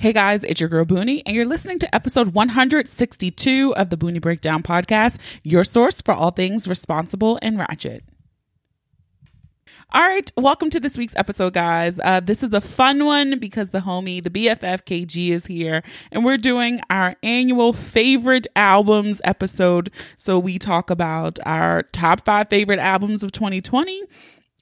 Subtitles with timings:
[0.00, 4.20] Hey guys, it's your girl Boonie, and you're listening to episode 162 of the Boonie
[4.20, 8.04] Breakdown podcast, your source for all things responsible and ratchet.
[9.90, 11.98] All right, welcome to this week's episode, guys.
[11.98, 15.82] Uh, this is a fun one because the homie, the BFF KG, is here,
[16.12, 19.90] and we're doing our annual favorite albums episode.
[20.16, 24.04] So we talk about our top five favorite albums of 2020.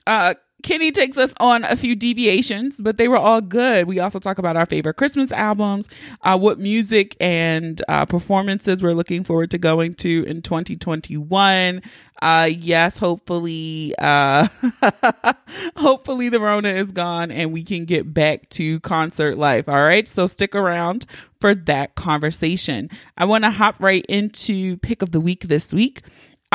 [0.06, 0.32] Uh,
[0.62, 3.86] Kenny takes us on a few deviations, but they were all good.
[3.86, 5.88] We also talk about our favorite Christmas albums,
[6.22, 11.82] uh, what music and uh, performances we're looking forward to going to in 2021.
[12.22, 14.48] Uh, yes, hopefully, uh,
[15.76, 19.68] hopefully the Rona is gone and we can get back to concert life.
[19.68, 21.04] All right, so stick around
[21.40, 22.88] for that conversation.
[23.18, 26.02] I want to hop right into pick of the week this week.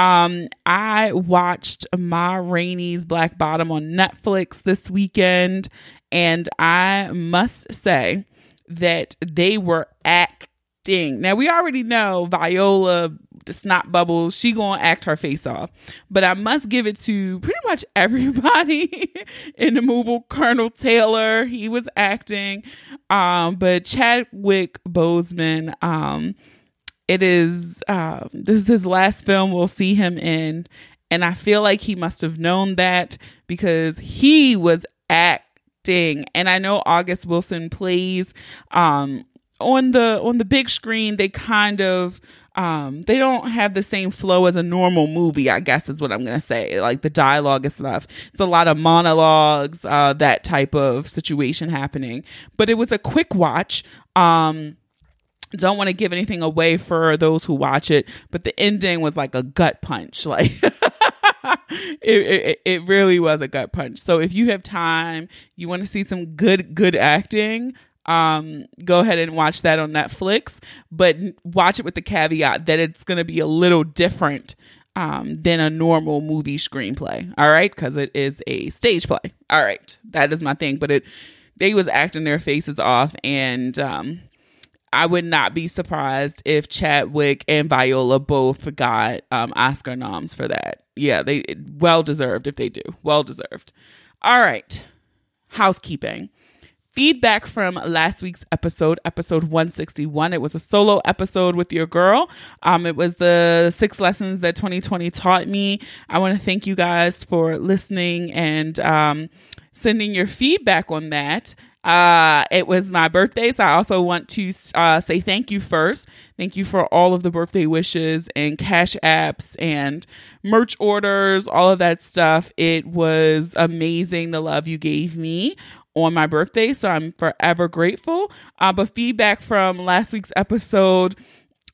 [0.01, 5.67] Um, I watched Ma Rainey's Black Bottom on Netflix this weekend,
[6.11, 8.25] and I must say
[8.67, 11.21] that they were acting.
[11.21, 15.71] Now we already know Viola, the snot bubbles, she gonna act her face off.
[16.09, 19.13] But I must give it to pretty much everybody
[19.55, 20.17] in the movie.
[20.29, 22.63] Colonel Taylor, he was acting.
[23.11, 26.33] Um, but Chadwick Boseman, um,
[27.11, 29.51] it is um, this is his last film.
[29.51, 30.65] We'll see him in,
[31.09, 33.17] and I feel like he must have known that
[33.47, 36.23] because he was acting.
[36.33, 38.33] And I know August Wilson plays
[38.71, 39.25] um,
[39.59, 41.17] on the on the big screen.
[41.17, 42.21] They kind of
[42.55, 46.11] um they don't have the same flow as a normal movie i guess is what
[46.11, 46.81] i'm gonna say.
[46.81, 48.07] Like the dialogue and stuff.
[48.31, 52.23] It's a lot of monologues uh that type of situation happening.
[52.55, 53.83] But it was a quick watch.
[54.15, 54.77] Um
[55.51, 59.17] don't want to give anything away for those who watch it, but the ending was
[59.17, 60.25] like a gut punch.
[60.31, 60.51] Like
[62.01, 63.99] it, it, it really was a gut punch.
[63.99, 67.73] So if you have time, you want to see some good good acting,
[68.05, 70.59] um, go ahead and watch that on Netflix,
[70.91, 74.55] but watch it with the caveat that it's going to be a little different
[74.95, 77.31] um, than a normal movie screenplay.
[77.37, 79.19] All right, because it is a stage play.
[79.49, 80.77] All right, that is my thing.
[80.77, 81.03] But it
[81.57, 84.19] they was acting their faces off and um
[84.93, 90.47] I would not be surprised if Chadwick and Viola both got um, Oscar noms for
[90.47, 90.83] that.
[90.95, 91.43] Yeah, they
[91.77, 92.81] well deserved if they do.
[93.01, 93.71] Well deserved.
[94.21, 94.83] All right.
[95.49, 96.29] Housekeeping.
[96.91, 100.33] Feedback from last week's episode, episode 161.
[100.33, 102.29] It was a solo episode with your girl.
[102.63, 105.79] Um, it was the six lessons that 2020 taught me.
[106.09, 109.29] I want to thank you guys for listening and um,
[109.71, 111.55] sending your feedback on that.
[111.83, 116.07] Uh, it was my birthday, so I also want to uh, say thank you first.
[116.37, 120.05] Thank you for all of the birthday wishes and cash apps and
[120.43, 122.51] merch orders, all of that stuff.
[122.55, 125.55] It was amazing the love you gave me
[125.95, 128.31] on my birthday, so I'm forever grateful.
[128.59, 131.15] Uh, but feedback from last week's episode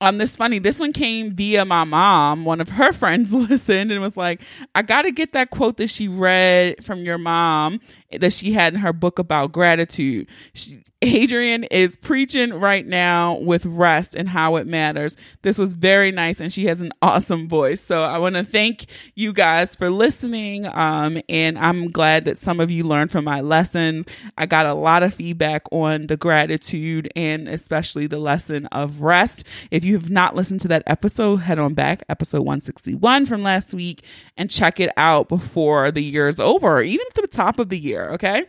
[0.01, 4.01] um this funny this one came via my mom one of her friends listened and
[4.01, 4.41] was like
[4.75, 7.79] i gotta get that quote that she read from your mom
[8.11, 13.67] that she had in her book about gratitude she, Adrian is preaching right now with
[13.67, 15.15] rest and how it matters.
[15.43, 17.81] This was very nice, and she has an awesome voice.
[17.81, 20.65] So I want to thank you guys for listening.
[20.65, 24.07] Um, and I'm glad that some of you learned from my lessons.
[24.39, 29.43] I got a lot of feedback on the gratitude and especially the lesson of rest.
[29.69, 33.71] If you have not listened to that episode, head on back, episode 161 from last
[33.71, 34.03] week,
[34.35, 37.77] and check it out before the year is over, even at the top of the
[37.77, 37.96] year.
[38.13, 38.45] Okay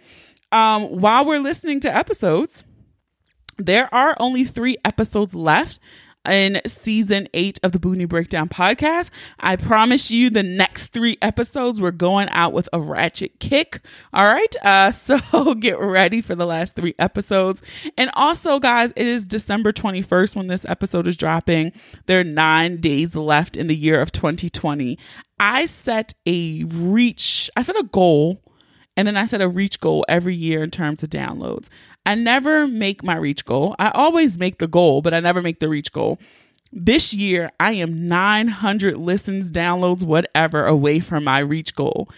[0.52, 2.64] um, while we're listening to episodes,
[3.58, 5.78] there are only three episodes left
[6.28, 9.10] in season eight of the Boonie Breakdown podcast.
[9.40, 13.80] I promise you the next three episodes we're going out with a ratchet kick.
[14.12, 14.56] All right.
[14.62, 17.62] Uh, so get ready for the last three episodes.
[17.96, 21.72] And also, guys, it is December 21st when this episode is dropping.
[22.06, 24.98] There are nine days left in the year of 2020.
[25.40, 28.42] I set a reach, I set a goal
[28.98, 31.68] and then I set a reach goal every year in terms of downloads.
[32.04, 33.76] I never make my reach goal.
[33.78, 36.18] I always make the goal, but I never make the reach goal.
[36.72, 42.08] This year, I am 900 listens, downloads, whatever away from my reach goal.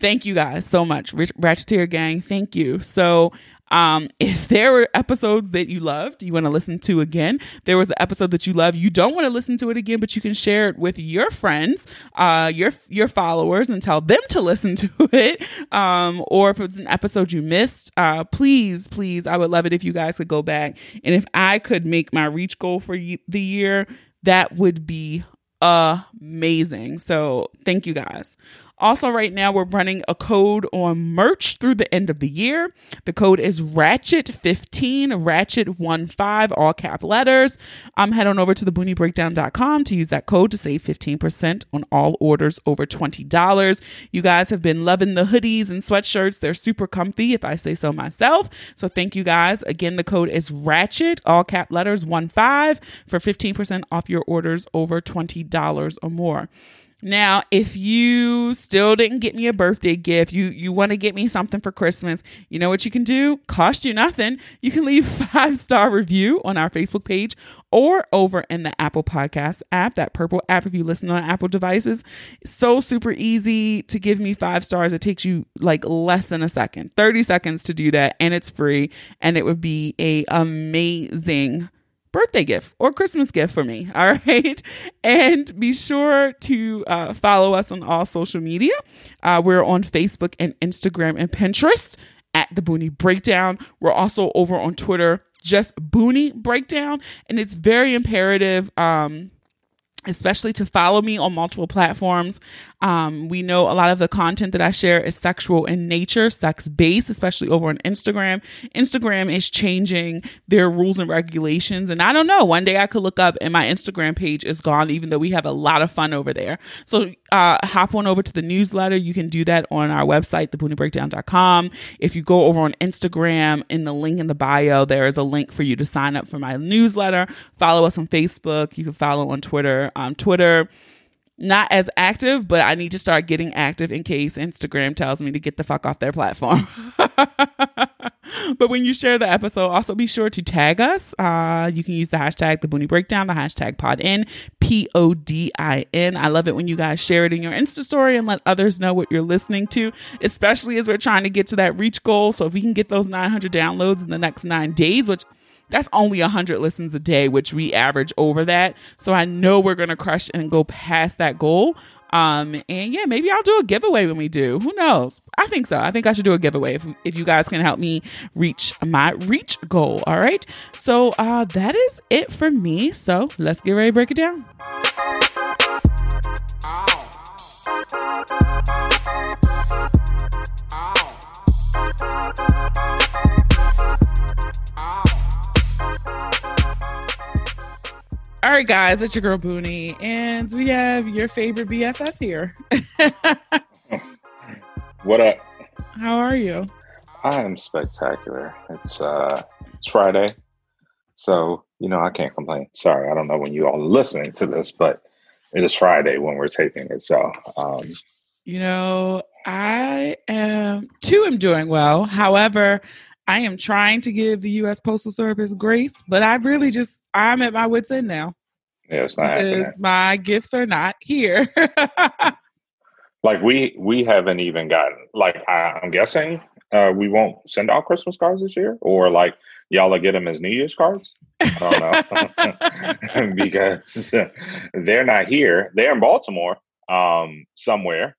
[0.00, 1.14] Thank you guys so much.
[1.14, 2.78] Ratcheteer Gang, thank you.
[2.80, 3.32] So
[3.70, 7.78] um, if there were episodes that you loved, you want to listen to again, there
[7.78, 10.14] was an episode that you love, you don't want to listen to it again, but
[10.16, 14.40] you can share it with your friends, uh, your your followers, and tell them to
[14.48, 15.42] listen to it.
[15.72, 19.72] Um, or if it's an episode you missed, uh, please, please, I would love it
[19.72, 22.96] if you guys could go back and if I could make my reach goal for
[22.96, 23.86] the year,
[24.22, 25.24] that would be
[25.60, 26.98] amazing.
[26.98, 28.36] So thank you guys.
[28.80, 32.72] Also, right now we're running a code on merch through the end of the year.
[33.04, 37.58] The code is Ratchet15, Ratchet15, all cap letters.
[37.96, 42.16] Um, head on over to thebooniebreakdown.com to use that code to save 15% on all
[42.20, 43.80] orders over $20.
[44.12, 46.40] You guys have been loving the hoodies and sweatshirts.
[46.40, 48.48] They're super comfy, if I say so myself.
[48.74, 49.62] So thank you guys.
[49.64, 54.66] Again, the code is Ratchet, all cap letters, 1 5 for 15% off your orders
[54.72, 56.48] over $20 or more.
[57.00, 61.14] Now, if you still didn't get me a birthday gift, you you want to get
[61.14, 63.36] me something for Christmas, you know what you can do?
[63.46, 64.38] Cost you nothing.
[64.62, 67.36] You can leave five star review on our Facebook page
[67.70, 71.46] or over in the Apple Podcast app, that purple app if you listen on Apple
[71.46, 72.02] devices.
[72.44, 74.92] So super easy to give me five stars.
[74.92, 78.50] It takes you like less than a second, 30 seconds to do that, and it's
[78.50, 78.90] free.
[79.20, 81.68] And it would be a amazing
[82.12, 83.88] birthday gift or Christmas gift for me.
[83.94, 84.62] All right.
[85.02, 88.74] And be sure to uh, follow us on all social media.
[89.22, 91.96] Uh, we're on Facebook and Instagram and Pinterest
[92.34, 93.58] at the Boonie Breakdown.
[93.80, 97.00] We're also over on Twitter, just Boonie Breakdown.
[97.26, 98.70] And it's very imperative.
[98.76, 99.30] Um,
[100.06, 102.40] especially to follow me on multiple platforms.
[102.80, 106.30] Um, we know a lot of the content that I share is sexual in nature,
[106.30, 108.42] sex based, especially over on Instagram.
[108.74, 111.90] Instagram is changing their rules and regulations.
[111.90, 114.60] And I don't know, one day I could look up and my Instagram page is
[114.60, 116.58] gone, even though we have a lot of fun over there.
[116.86, 118.96] So uh, hop on over to the newsletter.
[118.96, 121.70] You can do that on our website, thebooniebreakdown.com.
[121.98, 125.22] If you go over on Instagram, in the link in the bio, there is a
[125.22, 127.26] link for you to sign up for my newsletter.
[127.58, 128.76] Follow us on Facebook.
[128.78, 129.90] You can follow on Twitter.
[129.98, 130.68] Um, Twitter,
[131.38, 135.32] not as active, but I need to start getting active in case Instagram tells me
[135.32, 136.66] to get the fuck off their platform.
[136.96, 141.14] but when you share the episode, also be sure to tag us.
[141.18, 144.28] Uh, you can use the hashtag the Boonie Breakdown, the hashtag PodIn,
[144.60, 146.16] P O D I N.
[146.16, 148.78] I love it when you guys share it in your Insta story and let others
[148.78, 152.32] know what you're listening to, especially as we're trying to get to that reach goal.
[152.32, 155.24] So if we can get those 900 downloads in the next nine days, which
[155.70, 158.74] that's only 100 listens a day, which we average over that.
[158.96, 161.76] So I know we're going to crush and go past that goal.
[162.10, 164.58] Um, and yeah, maybe I'll do a giveaway when we do.
[164.60, 165.20] Who knows?
[165.36, 165.78] I think so.
[165.78, 168.02] I think I should do a giveaway if, if you guys can help me
[168.34, 170.02] reach my reach goal.
[170.06, 170.44] All right.
[170.72, 172.92] So uh, that is it for me.
[172.92, 174.44] So let's get ready to break it down.
[176.64, 176.94] Ow.
[188.58, 192.56] Right, guys, it's your girl Boonie, and we have your favorite BFF here.
[195.04, 195.38] what up?
[195.94, 196.66] How are you?
[197.22, 198.52] I am spectacular.
[198.70, 199.44] It's uh
[199.74, 200.26] it's Friday.
[201.14, 202.68] So, you know, I can't complain.
[202.74, 205.04] Sorry, I don't know when you all are listening to this, but
[205.52, 207.00] it is Friday when we're taping it.
[207.02, 207.84] So um
[208.44, 212.06] you know, I am too am doing well.
[212.06, 212.80] However,
[213.28, 214.80] I am trying to give the U.S.
[214.80, 218.34] Postal Service grace, but I really just I'm at my wits end now.
[218.88, 221.52] Yeah, it's not because my gifts are not here.
[223.22, 226.40] like we we haven't even gotten like I, am guessing
[226.72, 229.34] uh, we won't send out Christmas cards this year, or like
[229.70, 231.14] y'all will get them as New Year's cards.
[231.40, 232.04] I
[233.14, 234.14] don't know because
[234.74, 235.72] they're not here.
[235.74, 236.56] They're in Baltimore
[236.88, 238.16] um, somewhere,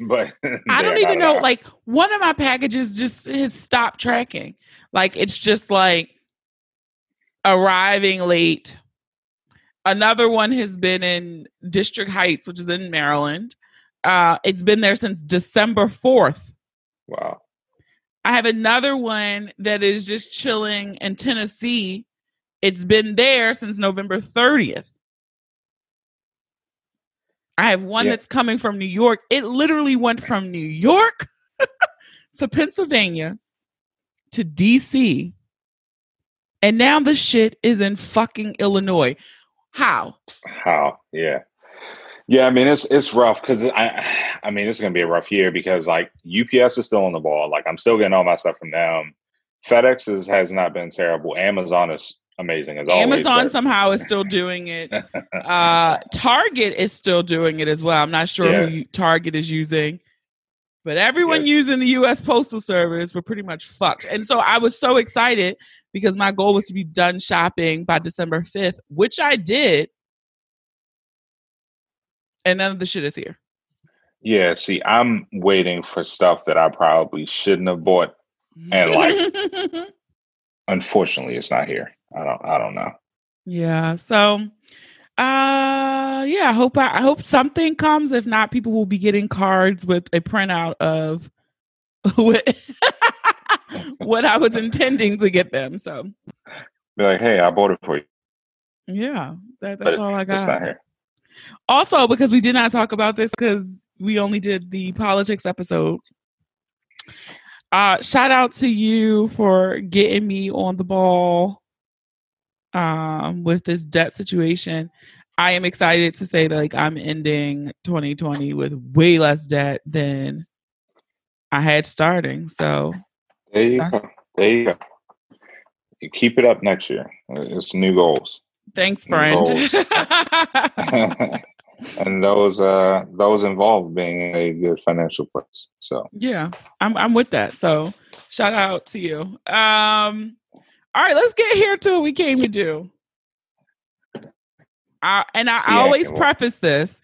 [0.00, 0.32] but
[0.68, 1.34] I don't even know.
[1.34, 4.54] Like one of my packages just has stopped tracking.
[4.92, 6.10] Like it's just like
[7.44, 8.76] arriving late.
[9.84, 13.56] Another one has been in District Heights, which is in Maryland.
[14.04, 16.52] Uh, it's been there since December 4th.
[17.08, 17.40] Wow.
[18.24, 22.06] I have another one that is just chilling in Tennessee.
[22.60, 24.84] It's been there since November 30th.
[27.58, 28.12] I have one yeah.
[28.12, 29.20] that's coming from New York.
[29.30, 31.26] It literally went from New York
[32.38, 33.38] to Pennsylvania
[34.32, 35.32] to DC.
[36.62, 39.16] And now the shit is in fucking Illinois.
[39.72, 40.16] How?
[40.46, 40.98] How?
[41.12, 41.40] Yeah.
[42.28, 44.06] Yeah, I mean it's it's rough because I
[44.42, 47.20] I mean it's gonna be a rough year because like UPS is still on the
[47.20, 47.50] ball.
[47.50, 49.14] Like I'm still getting all my stuff from them.
[49.66, 51.36] FedEx is, has not been terrible.
[51.36, 53.02] Amazon is amazing as always.
[53.02, 53.52] Amazon but...
[53.52, 54.92] somehow is still doing it.
[55.44, 58.02] uh, Target is still doing it as well.
[58.02, 58.66] I'm not sure yeah.
[58.66, 60.00] who Target is using,
[60.84, 62.20] but everyone using the U.S.
[62.20, 64.04] Postal Service were pretty much fucked.
[64.04, 65.56] And so I was so excited
[65.92, 69.90] because my goal was to be done shopping by December 5th, which I did.
[72.44, 73.38] And none of the shit is here.
[74.20, 78.14] Yeah, see, I'm waiting for stuff that I probably shouldn't have bought.
[78.70, 79.88] And like,
[80.68, 81.94] unfortunately, it's not here.
[82.16, 82.92] I don't I don't know.
[83.46, 83.96] Yeah.
[83.96, 84.40] So
[85.18, 88.12] Uh yeah, I hope I, I hope something comes.
[88.12, 91.30] If not, people will be getting cards with a printout of
[92.16, 92.56] what,
[93.98, 95.78] what I was intending to get them.
[95.78, 96.04] So
[96.96, 98.04] Be like, hey, I bought it for you.
[98.86, 100.62] yeah, that, But that's all I It's not got.
[100.62, 100.80] here.
[101.68, 106.00] Also, because we did not talk about this because we only did the politics episode.
[107.70, 111.62] Uh, shout out to you for getting me on the ball
[112.74, 114.90] um, with this debt situation.
[115.38, 120.46] I am excited to say that like I'm ending 2020 with way less debt than
[121.50, 122.48] I had starting.
[122.48, 122.92] So
[123.52, 124.08] There you go.
[124.36, 124.76] There you go.
[126.00, 127.10] You keep it up next year.
[127.28, 128.40] It's new goals.
[128.74, 129.46] thanks, friend.
[131.98, 135.68] and those uh those involved being a good financial place.
[135.78, 137.54] So Yeah, I'm I'm with that.
[137.54, 137.92] So
[138.28, 139.20] shout out to you.
[139.46, 140.36] Um,
[140.94, 142.90] all right, let's get here to what we came to do.
[145.02, 147.02] Uh, and I, I always preface this: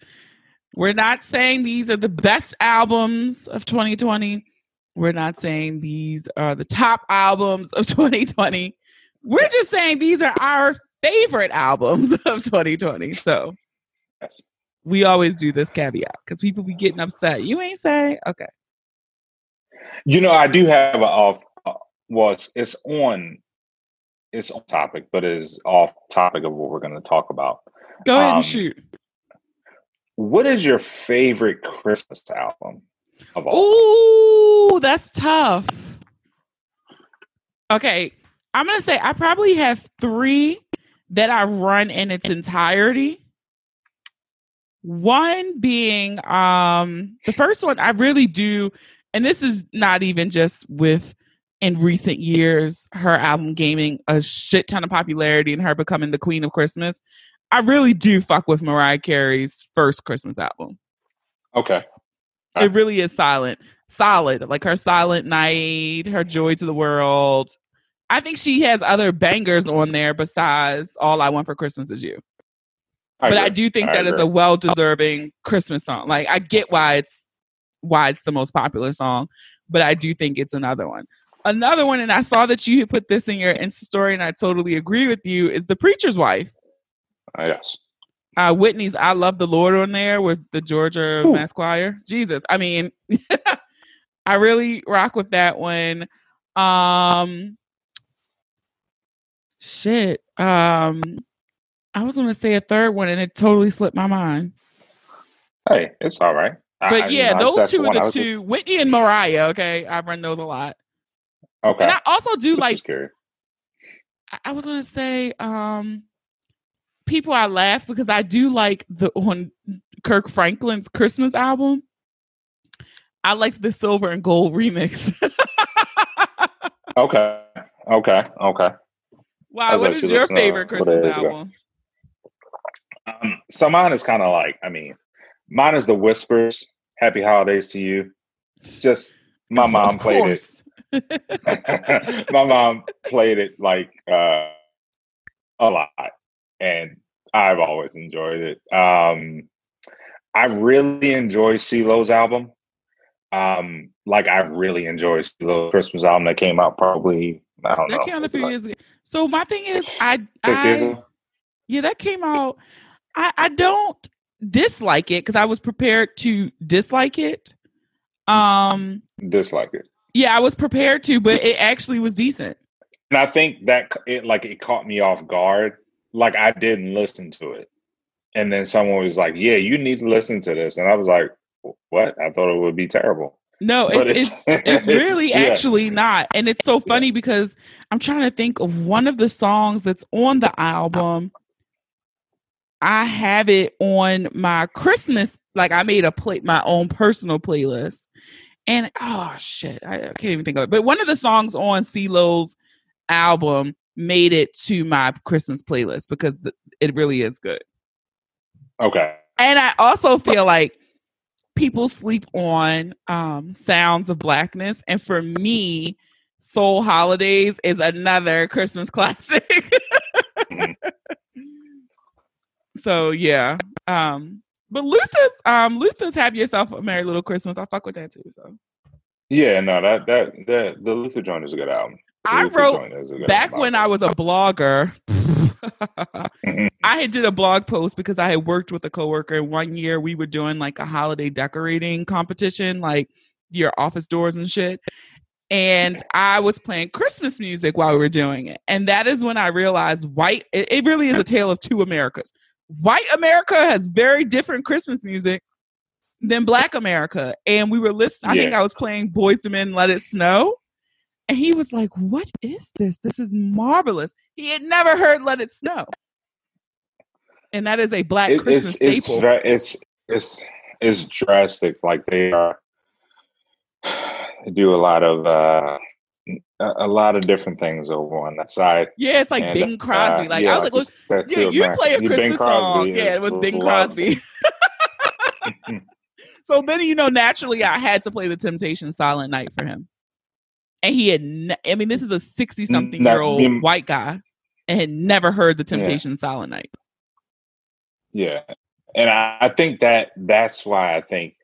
[0.75, 4.45] we're not saying these are the best albums of 2020.
[4.99, 8.75] We're not saying these are the top albums of 2020.
[9.23, 13.13] We're just saying these are our favorite albums of 2020.
[13.13, 13.55] So
[14.21, 14.41] yes.
[14.83, 17.43] we always do this caveat because people be getting upset.
[17.43, 18.47] You ain't say okay.
[20.03, 21.75] You know, I do have a off uh,
[22.09, 23.37] well it's, it's on
[24.33, 27.61] it's on topic, but it's off topic of what we're gonna talk about.
[28.05, 28.83] Go ahead Um, and shoot.
[30.17, 32.81] What is your favorite Christmas album
[33.35, 34.75] of all time?
[34.75, 35.65] Ooh, that's tough.
[37.71, 38.09] Okay,
[38.53, 40.59] I'm gonna say I probably have three
[41.11, 43.21] that I've run in its entirety.
[44.81, 48.71] One being um the first one I really do,
[49.13, 51.13] and this is not even just with
[51.61, 56.17] in recent years her album gaining a shit ton of popularity and her becoming the
[56.17, 57.01] queen of Christmas.
[57.51, 60.77] I really do fuck with Mariah Carey's first Christmas album.
[61.55, 61.83] Okay.
[62.57, 64.47] It really is silent, solid.
[64.49, 67.51] Like her Silent Night, her Joy to the World.
[68.09, 72.03] I think she has other bangers on there besides All I Want for Christmas Is
[72.03, 72.19] You.
[73.19, 74.23] but I do think I that is agree.
[74.23, 76.07] a well deserving Christmas song.
[76.07, 77.25] Like I get why it's
[77.81, 79.29] why it's the most popular song,
[79.69, 81.05] but I do think it's another one.
[81.45, 84.31] Another one, and I saw that you put this in your Insta story, and I
[84.31, 86.49] totally agree with you, is the preacher's wife.
[87.37, 87.77] Uh, yes.
[88.39, 91.33] Uh Whitney's I Love the Lord on there with the Georgia Ooh.
[91.33, 91.97] Mass Choir.
[92.07, 92.43] Jesus.
[92.49, 92.91] I mean
[94.25, 96.07] I really rock with that one.
[96.55, 97.57] Um
[99.59, 100.21] shit.
[100.37, 101.01] Um
[101.93, 104.53] I was gonna say a third one and it totally slipped my mind.
[105.67, 106.53] Hey, it's all right.
[106.79, 108.41] But I- you yeah, know, those two are the was just- two.
[108.41, 109.85] Whitney and Mariah, okay.
[109.85, 110.77] I run those a lot.
[111.63, 111.83] okay.
[111.83, 112.89] And I also do This like.
[114.31, 116.03] I- I was gonna say, um,
[117.09, 119.51] people I laugh because I do like the on
[120.03, 121.83] Kirk Franklin's Christmas album.
[123.23, 125.13] I liked the silver and gold remix.
[126.97, 127.43] Okay.
[127.89, 128.23] Okay.
[128.41, 128.69] Okay.
[129.51, 131.53] wow, what is your favorite Christmas album?
[133.07, 134.95] Um, so mine is kind of like, I mean,
[135.49, 136.65] mine is the whispers.
[136.97, 138.11] Happy holidays to you.
[138.63, 139.13] Just
[139.49, 140.39] my mom played
[140.91, 142.27] it.
[142.31, 144.49] my mom played it like uh,
[145.59, 145.89] a lot,
[146.59, 146.97] and
[147.33, 148.61] I've always enjoyed it.
[148.73, 149.49] Um,
[150.33, 152.51] I really enjoy CeeLo's album.
[153.31, 157.99] Um, like I really enjoy CeeLo's Christmas album that came out probably I don't that
[157.99, 158.73] know came out a few years ago.
[159.11, 160.97] So my thing is, I, I
[161.67, 162.57] yeah, that came out.
[163.15, 164.09] I I don't
[164.49, 167.53] dislike it because I was prepared to dislike it.
[168.27, 169.87] Um, Dislike it.
[170.13, 172.57] yeah, I was prepared to, but it actually was decent.
[173.09, 175.77] And I think that it like it caught me off guard.
[176.13, 177.69] Like I didn't listen to it,
[178.35, 181.07] and then someone was like, "Yeah, you need to listen to this," and I was
[181.07, 181.31] like,
[181.89, 183.39] "What?" I thought it would be terrible.
[183.61, 184.35] No, it's it's
[184.65, 185.39] it's really yeah.
[185.39, 187.55] actually not, and it's so funny because
[187.91, 191.31] I'm trying to think of one of the songs that's on the album.
[192.81, 198.07] I have it on my Christmas, like I made a play my own personal playlist,
[198.65, 200.69] and oh shit, I, I can't even think of it.
[200.69, 202.55] But one of the songs on CeeLo's
[203.09, 207.61] album made it to my Christmas playlist because the, it really is good.
[208.79, 209.15] okay.
[209.37, 210.77] And I also feel like
[211.55, 214.81] people sleep on um sounds of blackness.
[214.87, 215.97] And for me,
[216.39, 219.45] Soul Holidays is another Christmas classic.
[220.51, 220.75] Mhm.
[222.77, 223.57] so yeah.
[223.87, 224.41] Um
[224.71, 227.57] but Luther's um Luther's Have Yourself a Merry Little Christmas.
[227.57, 228.23] I fuck with that too.
[228.33, 228.55] So
[229.29, 231.99] Yeah, no, that that that the Luther joint is a good album.
[232.29, 234.93] I wrote joint is a good back when I was a blogger,
[236.83, 239.35] I had did a blog post because I had worked with a coworker.
[239.35, 243.09] And one year we were doing like a holiday decorating competition, like
[243.49, 244.79] your office doors and shit.
[245.51, 248.61] And I was playing Christmas music while we were doing it.
[248.67, 251.81] And that is when I realized white, it, it really is a tale of two
[251.81, 252.31] Americas.
[252.67, 255.41] White America has very different Christmas music
[256.21, 257.33] than Black America.
[257.47, 260.55] And we were listening, I think I was playing Boyz II Men Let It Snow.
[261.29, 262.97] And he was like, What is this?
[263.03, 264.13] This is marvelous.
[264.35, 265.85] He had never heard Let It Snow.
[267.53, 269.39] And that is a black It- Christmas it's it's staple.
[269.45, 270.41] it's it's
[270.81, 271.77] it's drastic.
[271.83, 272.57] Like they are
[273.83, 275.77] they do a lot of uh,
[276.59, 278.87] a, lot of different things over on that side.
[278.97, 280.25] yeah, it's like And, Bing Crosby.
[280.25, 282.87] uh, like yeah, I was like, Look, said yeah, you play a Christmas song.
[282.87, 283.59] Yeah, it was Bing.
[283.59, 284.19] Crosby.
[286.45, 289.87] so then, you know, naturally, I had to play the Temptation Silent Night for him.
[290.81, 293.59] And he had, ne- I mean, this is a 60 something Now, year old you-
[293.59, 294.21] white guy
[294.67, 295.77] and had never heard the Yeah.
[295.83, 296.69] Temptation Silent Night.
[298.11, 298.41] Yeah,
[298.95, 301.35] and I, I think that that's why I think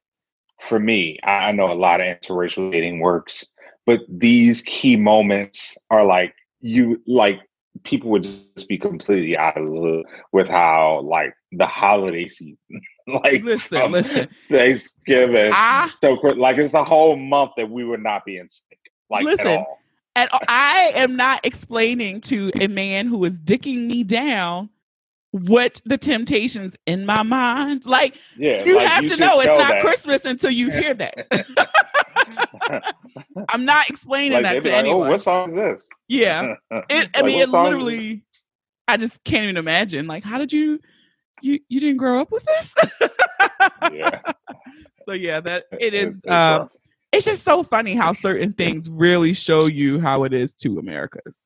[0.59, 3.45] for me, I, I know a lot of interracial dating works,
[3.85, 7.39] but these key moments are like you like
[7.83, 12.57] people would just be completely out of the loop with how like the holiday season,
[13.07, 14.27] like Listen, um, listen.
[14.49, 18.49] Thanksgiving, I so quick, like it's a whole month that we would not be in
[18.49, 19.47] sync, like Listen.
[19.47, 19.79] at all.
[20.15, 24.69] and I am not explaining to a man who is dicking me down
[25.31, 27.85] what the temptations in my mind.
[27.85, 29.81] Like Yeah, you like, have you to know it's not that.
[29.81, 31.27] Christmas until you hear that.
[33.49, 35.07] I'm not explaining Like that to like, "Oh, anyone.
[35.09, 36.55] what song is this?" yeah,
[36.89, 38.23] it, I mean, it literally.
[38.87, 40.07] I just can't even imagine.
[40.07, 40.79] Like, how did you?
[41.41, 42.75] You you didn't grow up with this?
[43.91, 44.21] yeah,
[45.05, 46.17] so yeah, that it It's- is.
[46.17, 46.31] it's um,
[46.61, 46.69] rough.
[47.15, 51.41] It's just so funny how certain things really show you how it is to Americas.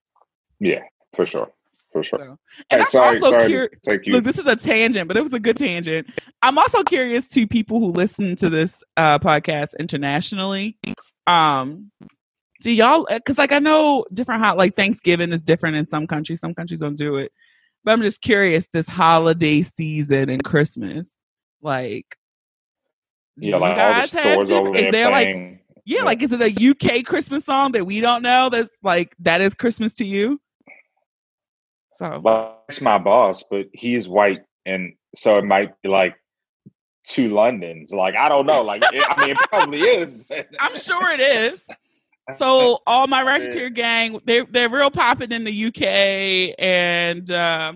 [0.60, 0.84] Yeah,
[1.14, 1.50] for sure,
[1.92, 2.20] for sure.
[2.20, 4.14] So, Hey, and I'm sorry, also sorry cur- to take you.
[4.14, 6.08] Look, this is a tangent, but it was a good tangent.
[6.42, 10.78] I'm also curious to people who listen to this uh, podcast internationally.
[11.28, 11.92] Um,
[12.62, 13.08] do y'all?
[13.10, 16.40] Because like I know different hot like Thanksgiving is different in some countries.
[16.42, 17.32] Some countries don't do it,
[17.84, 18.68] but I'm just curious.
[18.74, 21.10] This holiday season and Christmas,
[21.62, 22.18] like,
[23.40, 25.60] do yeah, like all the stores over there is there playing.
[25.69, 26.04] yeah, yeah.
[26.04, 28.50] like is it a UK Christmas song that we don't know?
[28.50, 30.40] That's like that is Christmas to you.
[31.94, 36.16] So Well, it's my boss, but he's white, and so it might be like
[37.04, 37.92] two Londons.
[37.92, 38.62] Like I don't know.
[38.62, 40.18] Like it, I mean, it probably is.
[40.30, 41.68] But I'm sure it is.
[42.38, 47.74] So all my Ratcheteer gang, they they're real popping in the UK, and uh,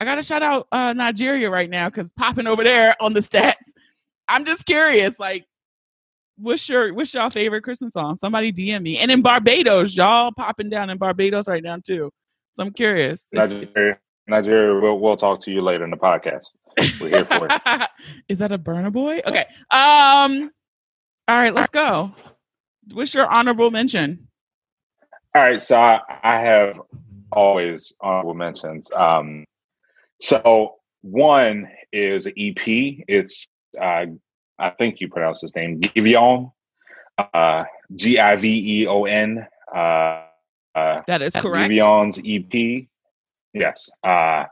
[0.00, 3.20] I got to shout out uh, Nigeria right now because popping over there on the
[3.20, 3.54] stats.
[4.28, 5.46] I'm just curious, like,
[6.38, 8.18] what's your what's y'all favorite Christmas song?
[8.18, 8.98] Somebody DM me.
[8.98, 12.10] And in Barbados, y'all popping down in Barbados right now too.
[12.52, 13.28] So I'm curious.
[13.32, 14.80] Nigeria, Nigeria.
[14.80, 16.44] We'll we'll talk to you later in the podcast.
[17.00, 17.90] We're here for it.
[18.28, 19.20] Is that a Burna Boy?
[19.26, 19.44] Okay.
[19.70, 20.50] Um.
[21.28, 22.12] All right, let's go.
[22.92, 24.28] What's your honorable mention?
[25.34, 26.80] All right, so I, I have
[27.30, 28.90] always honorable mentions.
[28.92, 29.44] Um,
[30.20, 32.56] so one is an EP.
[32.66, 33.46] It's
[33.78, 34.06] uh,
[34.58, 36.52] I think you pronounce his name Giveon,
[37.18, 39.46] uh, G I V E O N.
[39.74, 40.22] Uh,
[40.74, 41.70] uh, That is correct.
[41.70, 42.86] Giveon's EP.
[43.54, 43.88] Yes.
[44.02, 44.44] Uh,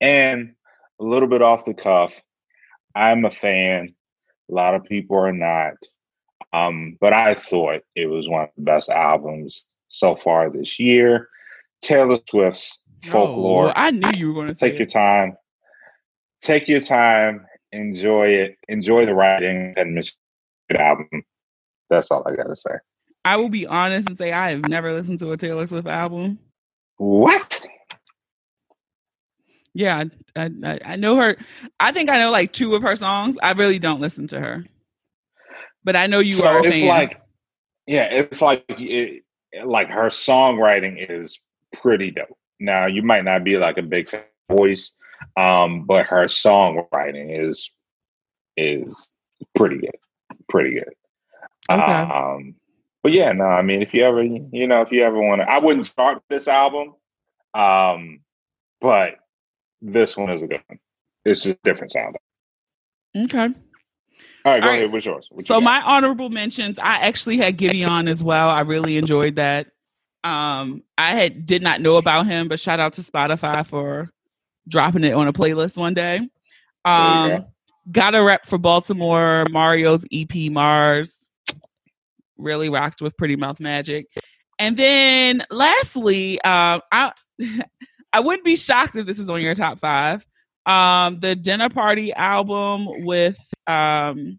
[0.00, 0.54] and
[1.00, 2.20] a little bit off the cuff,
[2.94, 3.94] I'm a fan.
[4.50, 5.74] A lot of people are not.
[6.52, 11.28] Um, but I thought it was one of the best albums so far this year.
[11.80, 13.68] Taylor Swift's Folklore.
[13.68, 15.36] Oh, I knew you were going to say Take your time.
[16.40, 17.46] Take your time.
[17.72, 18.58] Enjoy it.
[18.68, 19.96] Enjoy the writing and
[20.68, 21.08] the album.
[21.90, 22.70] That's all I gotta say.
[23.24, 26.38] I will be honest and say I have never listened to a Taylor Swift album.
[26.96, 27.60] What?
[29.74, 30.04] Yeah,
[30.36, 31.36] I, I, I know her.
[31.80, 33.38] I think I know like two of her songs.
[33.42, 34.64] I really don't listen to her,
[35.84, 37.20] but I know you so are it's like
[37.86, 39.22] yeah it's like it,
[39.64, 41.40] like her songwriting is
[41.72, 44.92] pretty dope now you might not be like a big fan of voice
[45.36, 47.70] um but her songwriting is
[48.56, 49.08] is
[49.56, 49.96] pretty good
[50.48, 50.92] pretty good
[51.70, 51.80] Okay.
[51.92, 52.54] um
[53.02, 55.50] but yeah no i mean if you ever you know if you ever want to
[55.50, 56.94] i wouldn't start this album
[57.54, 58.20] um
[58.80, 59.14] but
[59.80, 60.78] this one is a good one
[61.24, 62.16] it's just different sound
[63.16, 63.38] okay.
[63.38, 63.54] all right
[64.44, 64.78] go All right.
[64.78, 68.48] ahead what's yours So my honorable mentions, I actually had Giveon as well.
[68.48, 69.68] I really enjoyed that.
[70.24, 74.08] Um, I had did not know about him, but shout out to Spotify for
[74.68, 76.28] dropping it on a playlist one day.
[76.84, 77.46] Um, go.
[77.90, 79.46] got a rep for Baltimore.
[79.50, 81.28] Mario's EP Mars
[82.36, 84.06] really rocked with Pretty Mouth Magic,
[84.58, 87.12] and then lastly, um, I
[88.12, 90.26] I wouldn't be shocked if this is on your top five.
[90.66, 94.38] Um, the dinner party album with um,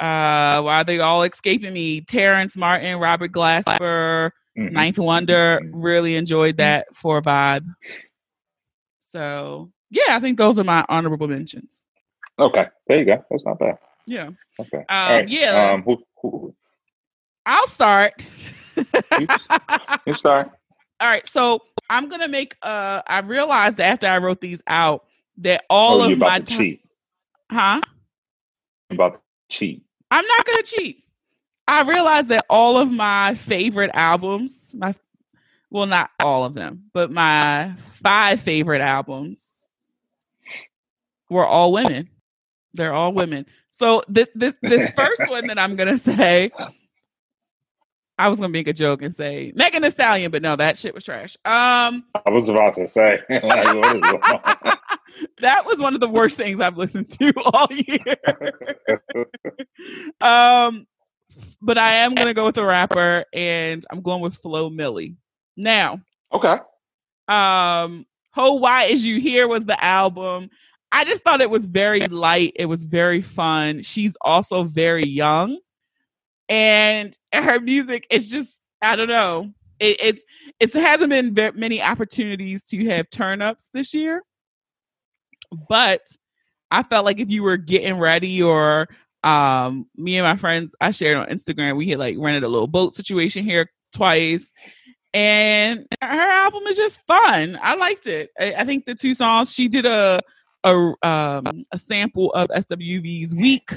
[0.00, 2.02] uh, why are they all escaping me?
[2.02, 4.72] Terrace Martin, Robert Glasper, mm-hmm.
[4.72, 5.60] Ninth Wonder.
[5.72, 7.66] Really enjoyed that for a vibe.
[9.08, 11.86] So yeah, I think those are my honorable mentions.
[12.38, 13.24] Okay, there you go.
[13.30, 13.78] That's not bad.
[14.06, 14.30] Yeah.
[14.60, 14.84] Okay.
[14.88, 15.72] Um, Yeah.
[15.72, 16.54] Um, who, who?
[17.46, 18.12] I'll start.
[18.76, 19.26] you,
[20.06, 20.50] you start.
[21.00, 21.26] All right.
[21.26, 22.54] So I'm gonna make.
[22.62, 25.06] Uh, I realized after I wrote these out
[25.38, 26.82] that all oh, of my to cheat.
[27.50, 27.80] Huh?
[28.90, 29.84] about to cheat.
[30.10, 31.04] I'm not gonna cheat.
[31.66, 34.94] I realized that all of my favorite albums, my
[35.70, 39.54] well, not all of them, but my five favorite albums
[41.28, 42.08] were all women.
[42.74, 43.46] They're all women.
[43.70, 46.50] So this this this first one that I'm gonna say,
[48.18, 50.94] I was gonna make a joke and say Megan Thee Stallion, but no, that shit
[50.94, 51.36] was trash.
[51.44, 53.40] Um, I was about to say, like,
[55.40, 58.16] that was one of the worst things I've listened to all year.
[60.20, 60.86] um,
[61.62, 65.14] but I am gonna go with a rapper, and I'm going with Flo Milli.
[65.58, 66.00] Now,
[66.32, 66.58] okay.
[67.26, 70.48] Um, Ho, why is you here was the album.
[70.92, 72.52] I just thought it was very light.
[72.54, 73.82] It was very fun.
[73.82, 75.58] She's also very young,
[76.48, 79.50] and her music is just I don't know.
[79.80, 80.22] It, it's
[80.60, 84.22] it hasn't been very many opportunities to have turn ups this year,
[85.68, 86.02] but
[86.70, 88.86] I felt like if you were getting ready or
[89.24, 92.68] um me and my friends I shared on Instagram we had like rented a little
[92.68, 94.52] boat situation here twice
[95.14, 97.58] and her album is just fun.
[97.62, 98.30] I liked it.
[98.38, 100.20] I, I think the two songs she did a
[100.64, 103.70] a um, a sample of SWV's Weak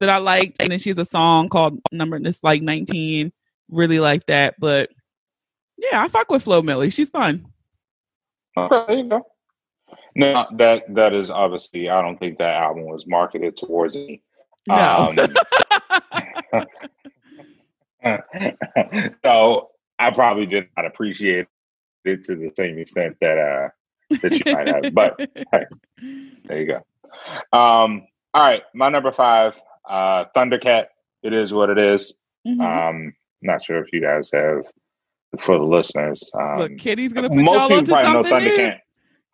[0.00, 3.32] that I liked, and then she has a song called Number It's like 19.
[3.68, 4.90] Really like that, but
[5.78, 6.92] yeah, I fuck with Flo Milli.
[6.92, 7.46] She's fun.
[8.56, 9.26] Okay, there you go.
[10.14, 11.88] No, that that is obviously.
[11.90, 14.22] I don't think that album was marketed towards me.
[14.68, 15.14] No.
[16.52, 16.64] Um,
[19.24, 21.46] so I probably did not appreciate
[22.04, 24.94] it to the same extent that uh that you might have.
[24.94, 25.18] But
[25.52, 25.64] hey,
[26.44, 26.76] there you go.
[27.52, 30.86] Um, all right, my number five, uh, Thundercat.
[31.22, 32.14] It is what it is.
[32.46, 32.60] Mm-hmm.
[32.60, 34.64] Um, not sure if you guys have
[35.40, 36.30] for the listeners.
[36.34, 38.72] Um, Look, KG's gonna put y'all onto something new.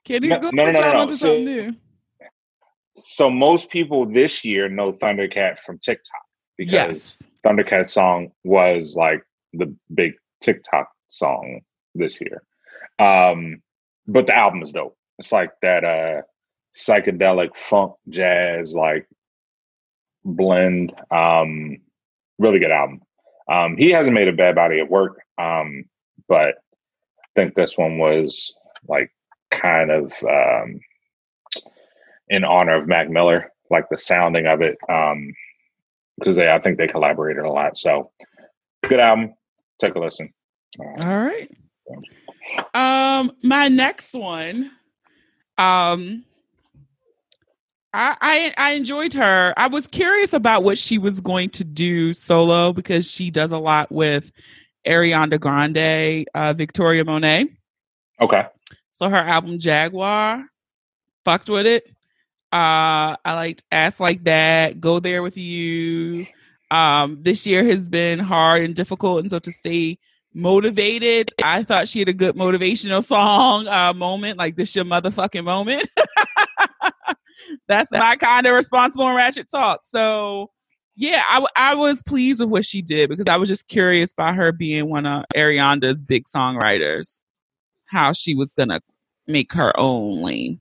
[0.07, 1.75] KG's no, gonna no, put no, y'all onto so, something new.
[2.97, 6.21] So most people this year know Thundercat from TikTok
[6.59, 7.23] because yes.
[7.45, 9.23] Thundercat song was like
[9.53, 11.61] the big TikTok song
[11.95, 12.43] this year.
[12.99, 13.63] Um,
[14.07, 14.97] but the album is dope.
[15.19, 16.23] It's like that uh
[16.75, 19.07] psychedelic funk jazz like
[20.25, 20.95] blend.
[21.11, 21.79] Um,
[22.39, 23.03] really good album.
[23.49, 25.85] Um, he hasn't made a bad body of work, um,
[26.29, 26.55] but
[27.19, 28.55] I think this one was
[28.89, 29.11] like
[29.51, 30.81] kind of um,
[32.29, 36.79] in honor of Mac Miller, like the sounding of it, because um, they I think
[36.79, 37.77] they collaborated a lot.
[37.77, 38.11] So
[38.85, 39.35] good album.
[39.83, 40.33] Take a listen.
[40.79, 41.51] All right.
[42.73, 44.71] Um, my next one,
[45.59, 46.25] um,
[47.93, 49.53] I, I I enjoyed her.
[49.57, 53.59] I was curious about what she was going to do solo because she does a
[53.59, 54.31] lot with
[54.87, 57.49] Ariana Grande, uh, Victoria Monet.
[58.21, 58.47] Okay.
[58.93, 60.45] So her album Jaguar,
[61.25, 61.89] fucked with it.
[62.53, 66.27] Uh, I liked Ass Like That, Go There With You.
[66.73, 69.99] Um, this year has been hard and difficult, and so to stay
[70.33, 71.31] motivated.
[71.45, 75.87] I thought she had a good motivational song uh, moment, like this your motherfucking moment.
[77.69, 79.81] That's my kind of responsible and ratchet talk.
[79.85, 80.51] So
[80.97, 84.35] yeah, I, I was pleased with what she did because I was just curious by
[84.35, 87.21] her being one of Ariana's big songwriters,
[87.85, 88.81] how she was gonna
[89.27, 90.59] make her own lane.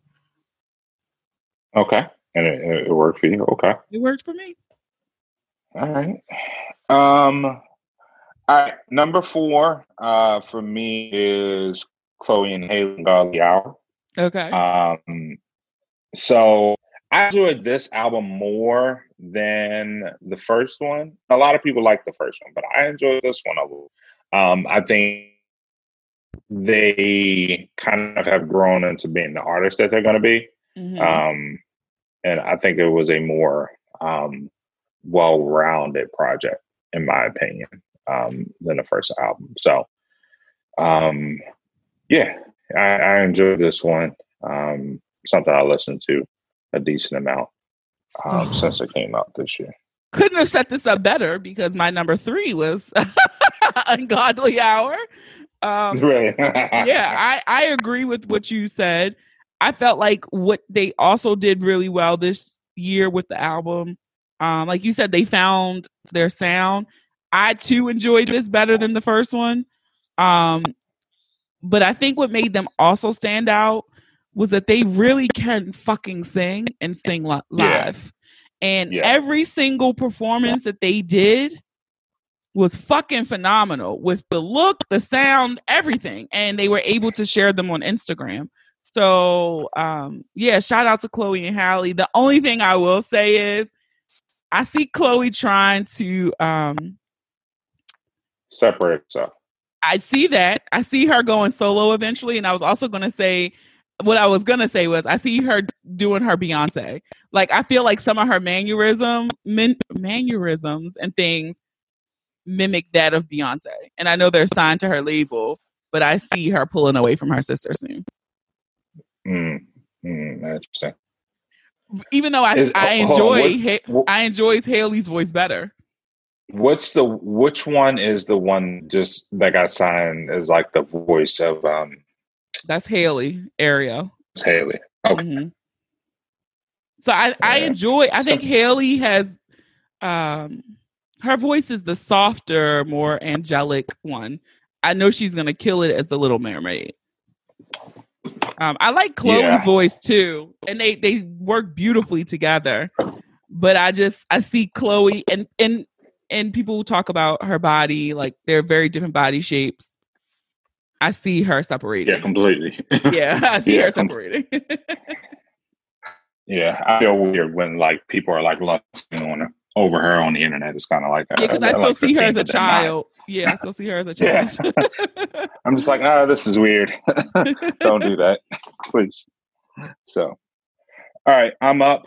[1.74, 3.46] Okay, and it, it worked for you.
[3.54, 4.56] Okay, it worked for me.
[5.74, 6.24] All right.
[6.90, 7.62] Um, all
[8.48, 11.86] right, number four uh, for me is
[12.20, 13.78] Chloe and Halle Godly Hour.
[14.18, 14.50] Okay.
[14.50, 15.38] Um,
[16.14, 16.76] so
[17.12, 21.18] I enjoyed this album more than the first one.
[21.30, 23.92] A lot of people like the first one, but I enjoyed this one a little.
[24.34, 25.28] Um, I think
[26.50, 30.50] they kind of have grown into being the artists that they're going to be.
[30.78, 31.00] Mm-hmm.
[31.00, 31.60] Um,
[32.24, 34.50] and I think it was a more um,
[35.04, 36.62] well-rounded project,
[36.94, 37.68] in my opinion
[38.08, 39.54] um, than the first album.
[39.58, 39.86] So,
[40.78, 41.40] um,
[42.10, 42.38] yeah,
[42.76, 44.16] I, I enjoyed this one.
[44.44, 46.26] Um, something I listened to
[46.74, 47.50] a decent amount
[48.26, 49.74] um, since it came out this year.
[50.12, 52.92] Couldn't have set this up better because my number three was
[53.88, 54.98] Ungodly Hour.
[55.62, 56.34] Um, really?
[56.38, 59.16] yeah, I I agree with what you said.
[59.62, 63.98] I felt like what they also did really well this year with the album.
[64.42, 66.88] Um, like you said, they found their sound.
[67.32, 69.66] I too enjoyed this better than the first one.
[70.18, 70.64] Um,
[71.64, 73.86] but I think what made them also stand out
[74.34, 77.86] was that they really can fucking sing and sing li- Yeah.
[77.86, 78.12] live.
[78.62, 79.02] And Yeah.
[79.06, 81.62] every single performance that they did
[82.54, 86.28] was fucking phenomenal with the look, the sound, everything.
[86.32, 88.50] And they were able to share them on Instagram.
[88.82, 91.94] So, um, yeah, shout out to Chloe and Halle.
[91.94, 93.72] The only thing I will say is
[94.52, 96.98] I see Chloe trying to um
[98.52, 99.34] Separate yourself.
[99.84, 100.64] I see that.
[100.72, 102.38] I see her going solo eventually.
[102.38, 103.54] And I was also going to say,
[104.04, 105.62] what I was going to say was, I see her
[105.96, 107.00] doing her Beyonce.
[107.32, 111.62] Like, I feel like some of her mannerism, man, mannerisms and things
[112.46, 113.68] mimic that of Beyonce.
[113.98, 115.60] And I know they're signed to her label,
[115.92, 118.06] but I see her pulling away from her sister soon.
[119.28, 119.60] Mm,
[120.06, 120.94] mm, interesting.
[122.12, 125.32] Even though I, Is- I hold on, enjoy, what- Ha- what- I enjoys Haley's voice
[125.32, 125.74] better.
[126.50, 131.40] What's the which one is the one just that got signed as like the voice
[131.40, 131.98] of um
[132.66, 134.12] That's Haley, Ariel.
[134.44, 134.80] Haley?
[135.08, 135.24] Okay.
[135.24, 135.52] Mhm.
[137.04, 138.10] So I, I enjoy.
[138.14, 139.36] I think Haley has,
[140.02, 140.62] um,
[141.22, 144.40] her voice is the softer, more angelic one.
[144.84, 146.94] I know she's gonna kill it as the Little Mermaid.
[148.62, 149.58] Um, I like Chloe's Yeah.
[149.58, 152.92] voice too, and they they work beautifully together.
[153.50, 155.88] But I just I see Chloe and and
[156.30, 159.90] and people talk about her body like they're very different body shapes.
[161.02, 162.14] I see her separating.
[162.14, 162.80] Yeah, completely.
[163.12, 164.46] Yeah, I see Yeah, her separating.
[166.46, 170.34] yeah, I feel weird when like people are like lusting on her over her on
[170.34, 170.76] the internet.
[170.76, 172.62] It's kind of like Yeah, because I like still see her as a but they're
[172.62, 172.70] not.
[172.84, 173.06] child.
[173.28, 174.50] Yeah, I still see her as a Yeah.
[174.50, 174.74] child.
[175.66, 176.92] I'm just like, ah, this is weird.
[177.80, 178.42] Don't do that,
[178.84, 179.26] please.
[180.04, 180.24] So,
[181.26, 182.04] all right, I'm up.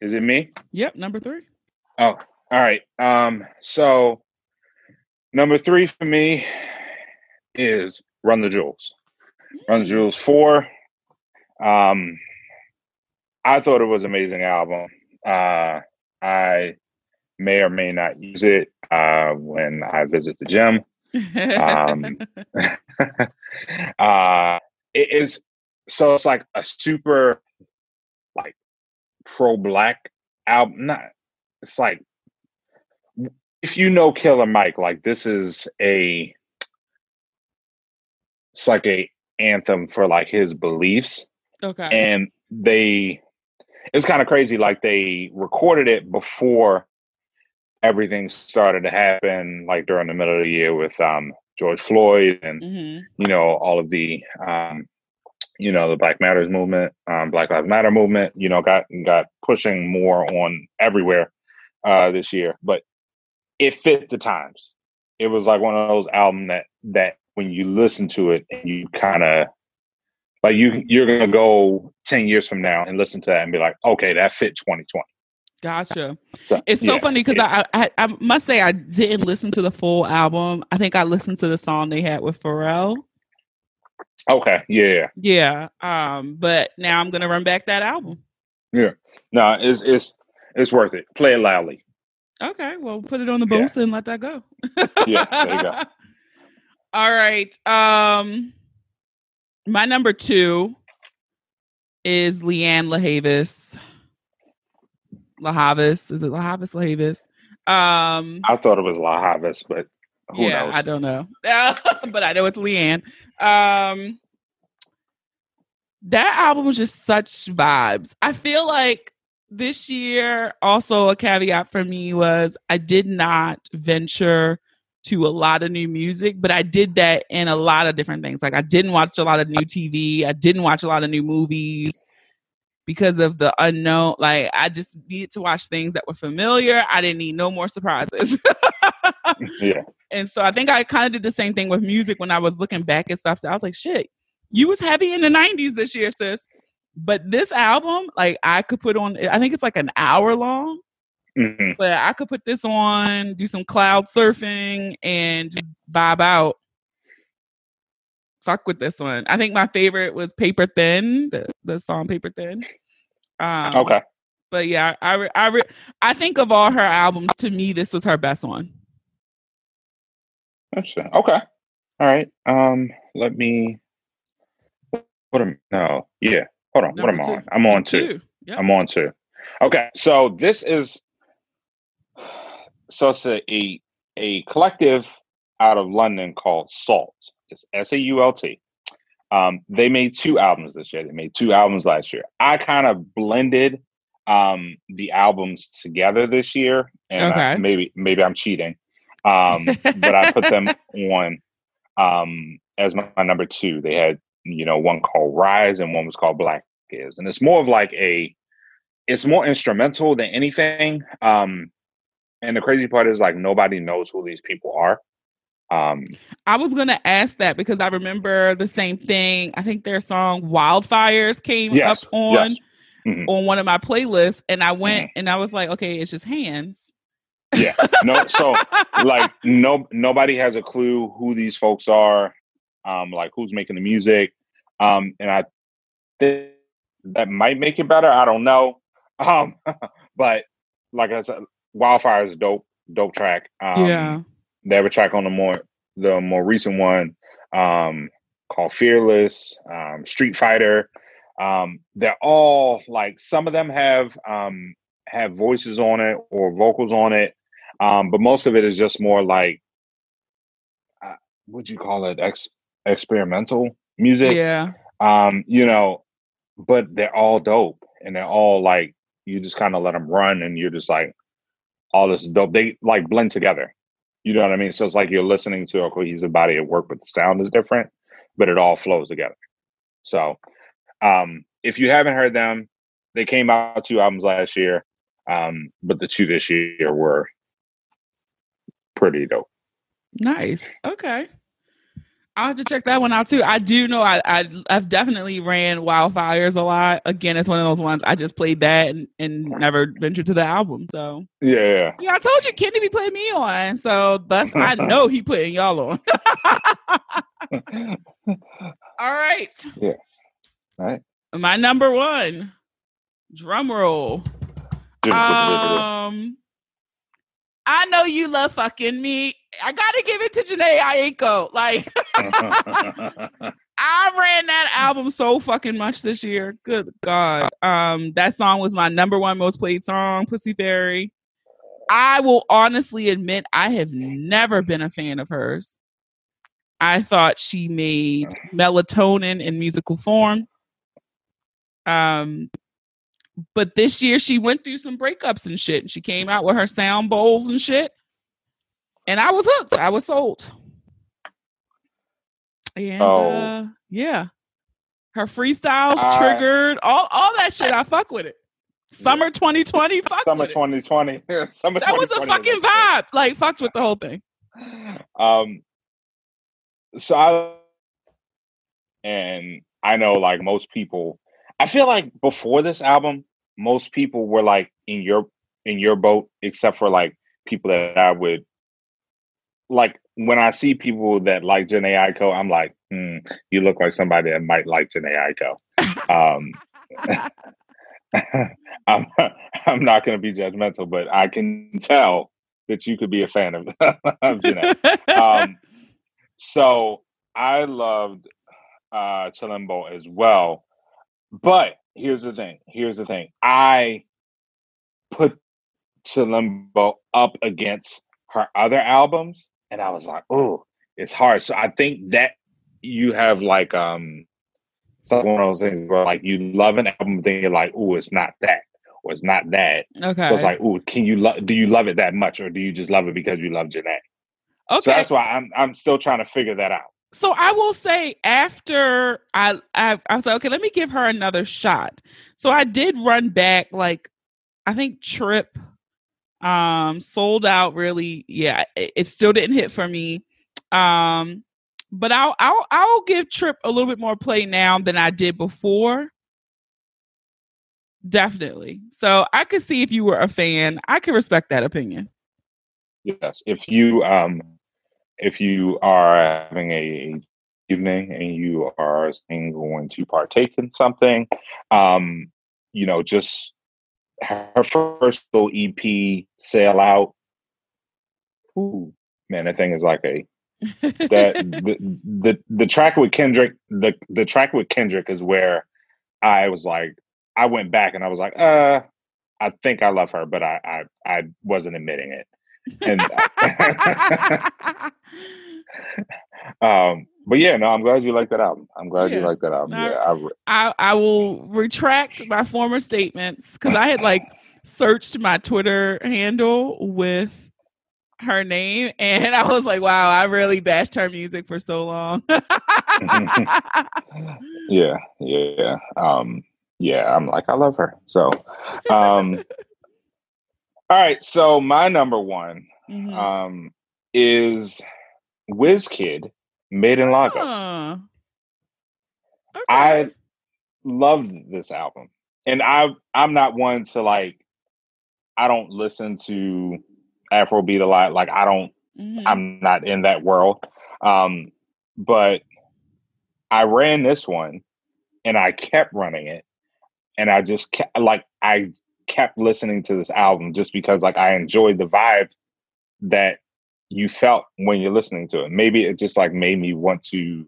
[0.00, 0.52] Is it me?
[0.72, 1.42] yep, number three.
[1.98, 2.16] Oh,
[2.50, 2.82] all right.
[2.98, 4.22] Um, so
[5.32, 6.44] number three for me
[7.54, 8.94] is Run the Jewels.
[9.68, 10.66] Run the Jewels four.
[11.62, 12.18] Um,
[13.44, 14.88] I thought it was an amazing album.
[15.24, 15.80] Uh,
[16.22, 16.76] I
[17.38, 20.84] may or may not use it uh, when I visit the gym.
[21.14, 22.18] Um,
[23.98, 24.58] uh,
[24.92, 25.40] it is
[25.88, 27.40] so it's like a super
[28.34, 28.56] like
[29.24, 30.10] pro black
[30.46, 30.86] album.
[30.86, 31.00] Not
[31.62, 32.02] it's like
[33.62, 36.34] if you know Killer Mike, like this is a
[38.54, 41.26] it's like a anthem for like his beliefs
[41.62, 41.88] okay.
[41.90, 43.20] and they
[43.92, 46.86] it's kind of crazy like they recorded it before
[47.82, 52.38] everything started to happen like during the middle of the year with um george floyd
[52.42, 54.86] and hmm you know all of the um
[55.58, 59.26] you know the black matters movement um black lives matter movement you know got got
[59.44, 61.30] pushing more on everywhere
[61.84, 62.82] uh this year but
[63.58, 64.72] it fit the times.
[65.18, 68.68] It was like one of those albums that that when you listen to it and
[68.68, 69.48] you kind of
[70.44, 73.58] like you you're gonna go 10 years from now and listen to that and be
[73.58, 75.04] like okay that fit 2020
[75.62, 76.18] Gotcha.
[76.44, 79.50] so It's so yeah, funny because it- I, I I must say I didn't listen
[79.52, 80.62] to the full album.
[80.70, 82.96] I think I listened to the song they had with Pharrell.
[84.28, 85.68] okay yeah Yeah.
[85.80, 86.36] Um.
[86.38, 88.18] But now I'm gonna run back that album.
[88.72, 88.90] Yeah.
[89.32, 90.12] No it's it's
[90.54, 91.82] it's worth it play it loudly
[92.42, 92.76] Okay.
[92.78, 93.60] Well, put it on the Yeah.
[93.62, 94.42] boost and let that go.
[95.06, 95.72] Yeah, there you go.
[96.92, 97.56] All right.
[97.66, 98.52] Um.
[99.66, 100.74] My number two
[102.04, 103.78] is Lianne LaHavis.
[105.40, 106.10] LaHavis.
[106.10, 106.74] Is it LaHavis?
[106.74, 107.28] LaHavis.
[107.66, 108.42] Um.
[108.44, 109.86] i thought it was la Havas, but
[110.30, 113.02] who yeah, knows I don't know, but I know it's Lianne.
[113.40, 114.18] Um,
[116.02, 118.14] that album was just such vibes.
[118.20, 119.12] I feel like
[119.50, 124.58] this year, also a caveat for me was I did not venture
[125.04, 128.22] to a lot of new music, but I did that in a lot of different
[128.22, 128.42] things.
[128.42, 131.10] Like I didn't watch a lot of new TV, I didn't watch a lot of
[131.10, 132.02] new movies
[132.86, 134.14] because of the unknown.
[134.18, 136.84] Like I just needed to watch things that were familiar.
[136.90, 138.38] I didn't need no more surprises.
[139.60, 142.30] yeah And so I think I kind of did the same thing with music when
[142.30, 144.08] I was looking back at stuff that I was like, shit,
[144.50, 146.46] you was heavy in the 90s this year, sis.
[146.96, 150.80] But this album, like I could put on, I think it's like an hour long,
[151.36, 156.56] hmm but I could put this on, do some cloud surfing and just vibe out.
[158.44, 159.24] Fuck with this one.
[159.28, 162.64] I think my favorite was Paper Thin, the, the song Paper Thin.
[163.40, 164.02] Um, okay
[164.50, 165.62] But yeah, I, re- I, re-
[166.02, 168.72] I think of all her albums, to me, this was her best one.
[170.76, 171.10] Interesting.
[171.14, 171.40] Okay.
[172.00, 172.28] All right.
[172.46, 173.78] Um, let me.
[175.30, 176.08] What am no?
[176.20, 176.44] Yeah.
[176.74, 176.94] Hold on.
[176.96, 177.44] Number what am I on?
[177.52, 178.08] I'm on two.
[178.08, 178.20] Two.
[178.46, 178.58] Yep.
[178.58, 179.12] I'm on two.
[179.62, 181.00] Okay, so this is
[182.94, 183.80] so it's a, a
[184.16, 185.06] a collective
[185.60, 187.14] out of London called SAULT.
[187.50, 188.60] It's S A U L T.
[189.30, 191.04] Um, they made two albums this year.
[191.04, 192.22] They made two albums last year.
[192.38, 193.82] I kind of blended
[194.26, 198.76] um, the albums together this year, and I- maybe maybe I'm cheating,
[199.24, 201.38] um, but I put them on
[201.96, 203.80] um, as my, my number two.
[203.80, 207.42] They had you know one called Rise and one was called Black Is, and it's
[207.42, 208.34] more of like a
[209.06, 211.02] it's more instrumental than anything.
[211.20, 211.70] Um,
[212.44, 215.00] and the crazy part is like nobody knows who these people are.
[215.70, 216.04] Um,
[216.46, 219.52] I was gonna ask that because I remember the same thing.
[219.56, 222.58] I think their song "Wildfires" came yes, up on yes.
[223.06, 223.24] Mhm.
[223.28, 225.18] on one of my playlists, and I went Mm-hmm.
[225.18, 226.92] and I was like, okay, it's just hands.
[227.54, 227.74] Yeah.
[228.02, 228.54] No, so
[229.04, 232.34] like no nobody has a clue who these folks are,
[232.84, 234.34] um, like who's making the music.
[234.80, 235.44] Um, and I
[236.20, 236.50] think
[237.04, 238.10] that might make it better.
[238.10, 238.80] I don't know.
[239.18, 239.54] Um,
[240.16, 240.44] but
[240.92, 241.38] like I said,
[241.74, 243.50] Wildfire is dope, dope track.
[243.60, 244.20] Um, yeah,
[244.64, 245.62] they have a track on the more
[245.96, 247.14] the more recent one
[247.54, 248.08] um
[248.52, 250.90] called fearless um street fighter
[251.40, 254.74] um they're all like some of them have um
[255.08, 257.34] have voices on it or vocals on it
[257.80, 259.62] um but most of it is just more like
[261.04, 261.14] uh,
[261.46, 262.48] what'd you call it Ex-
[262.86, 264.72] experimental music yeah.
[265.00, 266.02] um you know
[266.58, 270.42] but they're all dope and they're all like you just kind of let them run
[270.42, 271.14] and you're just like
[271.94, 273.74] all this dope they like blend together
[274.24, 276.66] you know what i mean so it's like you're listening to a cohesive body of
[276.66, 277.88] work but the sound is different
[278.36, 279.36] but it all flows together
[280.02, 280.34] so
[281.00, 282.68] um if you haven't heard them
[283.14, 284.84] they came out two albums last year
[285.30, 287.26] um but the two this year were
[288.96, 289.48] pretty dope
[290.20, 290.66] Nice.
[290.84, 291.28] Okay.
[292.36, 293.42] I'll have to check that one out too.
[293.44, 297.02] I do know I, I I've definitely ran wildfires a lot.
[297.04, 300.34] Again, it's one of those ones I just played that and, and never ventured to
[300.34, 300.86] the album.
[300.90, 303.76] So yeah yeah, I told you Kenny be putting me on.
[303.76, 306.00] So thus I know he putting y'all on.
[308.98, 309.54] All right.
[309.76, 309.92] Yeah.
[310.76, 312.52] Right My number one.
[313.32, 314.24] Drum roll.
[315.12, 316.36] Um
[317.66, 319.34] I know you love fucking me.
[319.62, 321.52] I gotta give it to Jhené Aiko.
[321.52, 321.88] Like
[323.78, 326.56] I ran that album so fucking much this year.
[326.64, 327.48] Good God.
[327.62, 331.12] Um, that song was my number one most played song, Pussy Fairy.
[331.88, 335.78] I will honestly admit I have never been a fan of hers.
[336.80, 340.46] I thought she made melatonin in musical form.
[341.86, 342.50] Um,
[343.54, 345.82] but this year she went through some breakups and shit.
[345.84, 347.92] And she came out with her sound bowls and shit.
[349.06, 349.74] And I was hooked.
[349.74, 350.44] I was sold.
[352.76, 353.30] And Oh.
[353.30, 354.26] uh yeah.
[355.14, 357.72] Her freestyles I- triggered all all that shit.
[357.72, 358.36] I fuck with it.
[358.92, 360.54] Summer 2020, fuck summer with it.
[360.54, 363.04] 2020 summer That was a 2020 fucking vibe.
[363.12, 364.22] Like fucked with the whole thing.
[365.18, 365.62] um
[366.96, 367.54] so i
[369.02, 371.18] and i know like most people
[371.58, 373.24] i feel like before this album
[373.56, 375.26] most people were like in your
[375.64, 378.44] in your boat except for like people that i would
[379.70, 383.18] like when i see people that like Jhené Aiko, i'm like hmm,
[383.50, 385.56] you look like somebody that might like Jhené Aiko.
[386.10, 386.52] um
[388.86, 389.06] i'm
[389.66, 392.30] i'm not going to be judgmental but i can tell
[392.68, 394.74] that you could be a fan of, of Jhené
[395.16, 395.56] um,
[396.36, 397.02] so
[397.34, 398.28] I loved
[398.92, 400.64] uh Chilombo as well.
[401.42, 402.58] But here's the thing.
[402.66, 403.28] Here's the thing.
[403.42, 404.04] I
[405.10, 405.38] put
[406.06, 410.64] Chilombo up against her other albums, and I was like, oh,
[410.96, 411.42] it's hard.
[411.42, 412.32] So I think that
[412.82, 414.26] you have like um
[415.00, 417.72] it's like one of those things where like you love an album, then you're like,
[417.74, 418.62] oh, it's not that,
[419.02, 419.86] or it's not that.
[420.02, 420.28] okay.
[420.28, 421.44] So it's like, oh, can you love?
[421.44, 423.68] Do you love it that much, or do you just love it because you love
[423.68, 423.98] Jhené?
[424.70, 424.82] okay.
[424.82, 426.93] So that's why I'm I'm still trying to figure that out.
[427.14, 431.04] So I will say after I, I I was like, okay, let me give her
[431.04, 432.00] another shot.
[432.36, 434.10] So I did run back like
[434.66, 435.56] I think Trip
[436.40, 440.24] um sold out really yeah it, it still didn't hit for me.
[440.72, 441.44] Um
[441.92, 445.38] but I'll I'll I'll give Trip a little bit more play now than I did
[445.38, 446.08] before.
[448.06, 448.80] Definitely.
[448.90, 452.08] So I could see if you were a fan I could respect that opinion.
[453.04, 454.42] Yes, if you um
[455.18, 457.20] if you are having a
[457.68, 461.26] evening and you are going to partake in something,
[461.70, 462.30] um,
[462.72, 463.54] you know, just
[464.22, 467.14] her first little EP sail out.
[468.58, 468.92] Ooh,
[469.28, 470.26] man, that thing is like a
[470.80, 475.66] that the, the the track with Kendrick the the track with Kendrick is where
[476.22, 476.96] I was like
[477.36, 478.82] I went back and I was like uh
[479.40, 482.26] I think I love her but I I, I wasn't admitting it
[482.82, 483.00] and
[486.62, 489.20] um but yeah no I'm glad you like that album I'm glad Yeah.
[489.20, 493.52] you like that album No, yeah I, re- I I will retract my former statements
[493.54, 494.22] because I had like
[494.62, 497.40] searched my Twitter handle with
[498.20, 502.22] her name and I was like, wow, I really bashed her music for so long.
[504.68, 506.42] yeah yeah um
[506.78, 508.30] yeah I'm like I love her so
[508.90, 509.42] um
[510.94, 513.12] all right so my number one Mhm.
[513.12, 513.74] um,
[514.12, 514.80] is
[515.50, 516.30] WizKid
[516.70, 517.42] Made in Lagos.
[517.42, 517.96] Huh.
[519.56, 519.64] Okay.
[519.68, 520.10] I
[520.84, 522.10] loved this album,
[522.46, 524.38] and I I'm not one to like.
[525.36, 526.78] I don't listen to
[527.32, 528.12] Afrobeat a lot.
[528.12, 528.72] Like I don't.
[528.98, 529.22] Mhm.
[529.26, 530.64] I'm not in that world.
[531.00, 531.50] Um,
[531.96, 532.42] but
[533.50, 534.62] I ran this one,
[535.24, 536.44] and I kept running it,
[537.18, 538.72] and I just kept like I
[539.06, 542.28] kept listening to this album just because like I enjoyed the vibe
[543.02, 543.38] that
[543.90, 545.50] you felt when you're listening to it.
[545.50, 547.46] Maybe it just like made me want to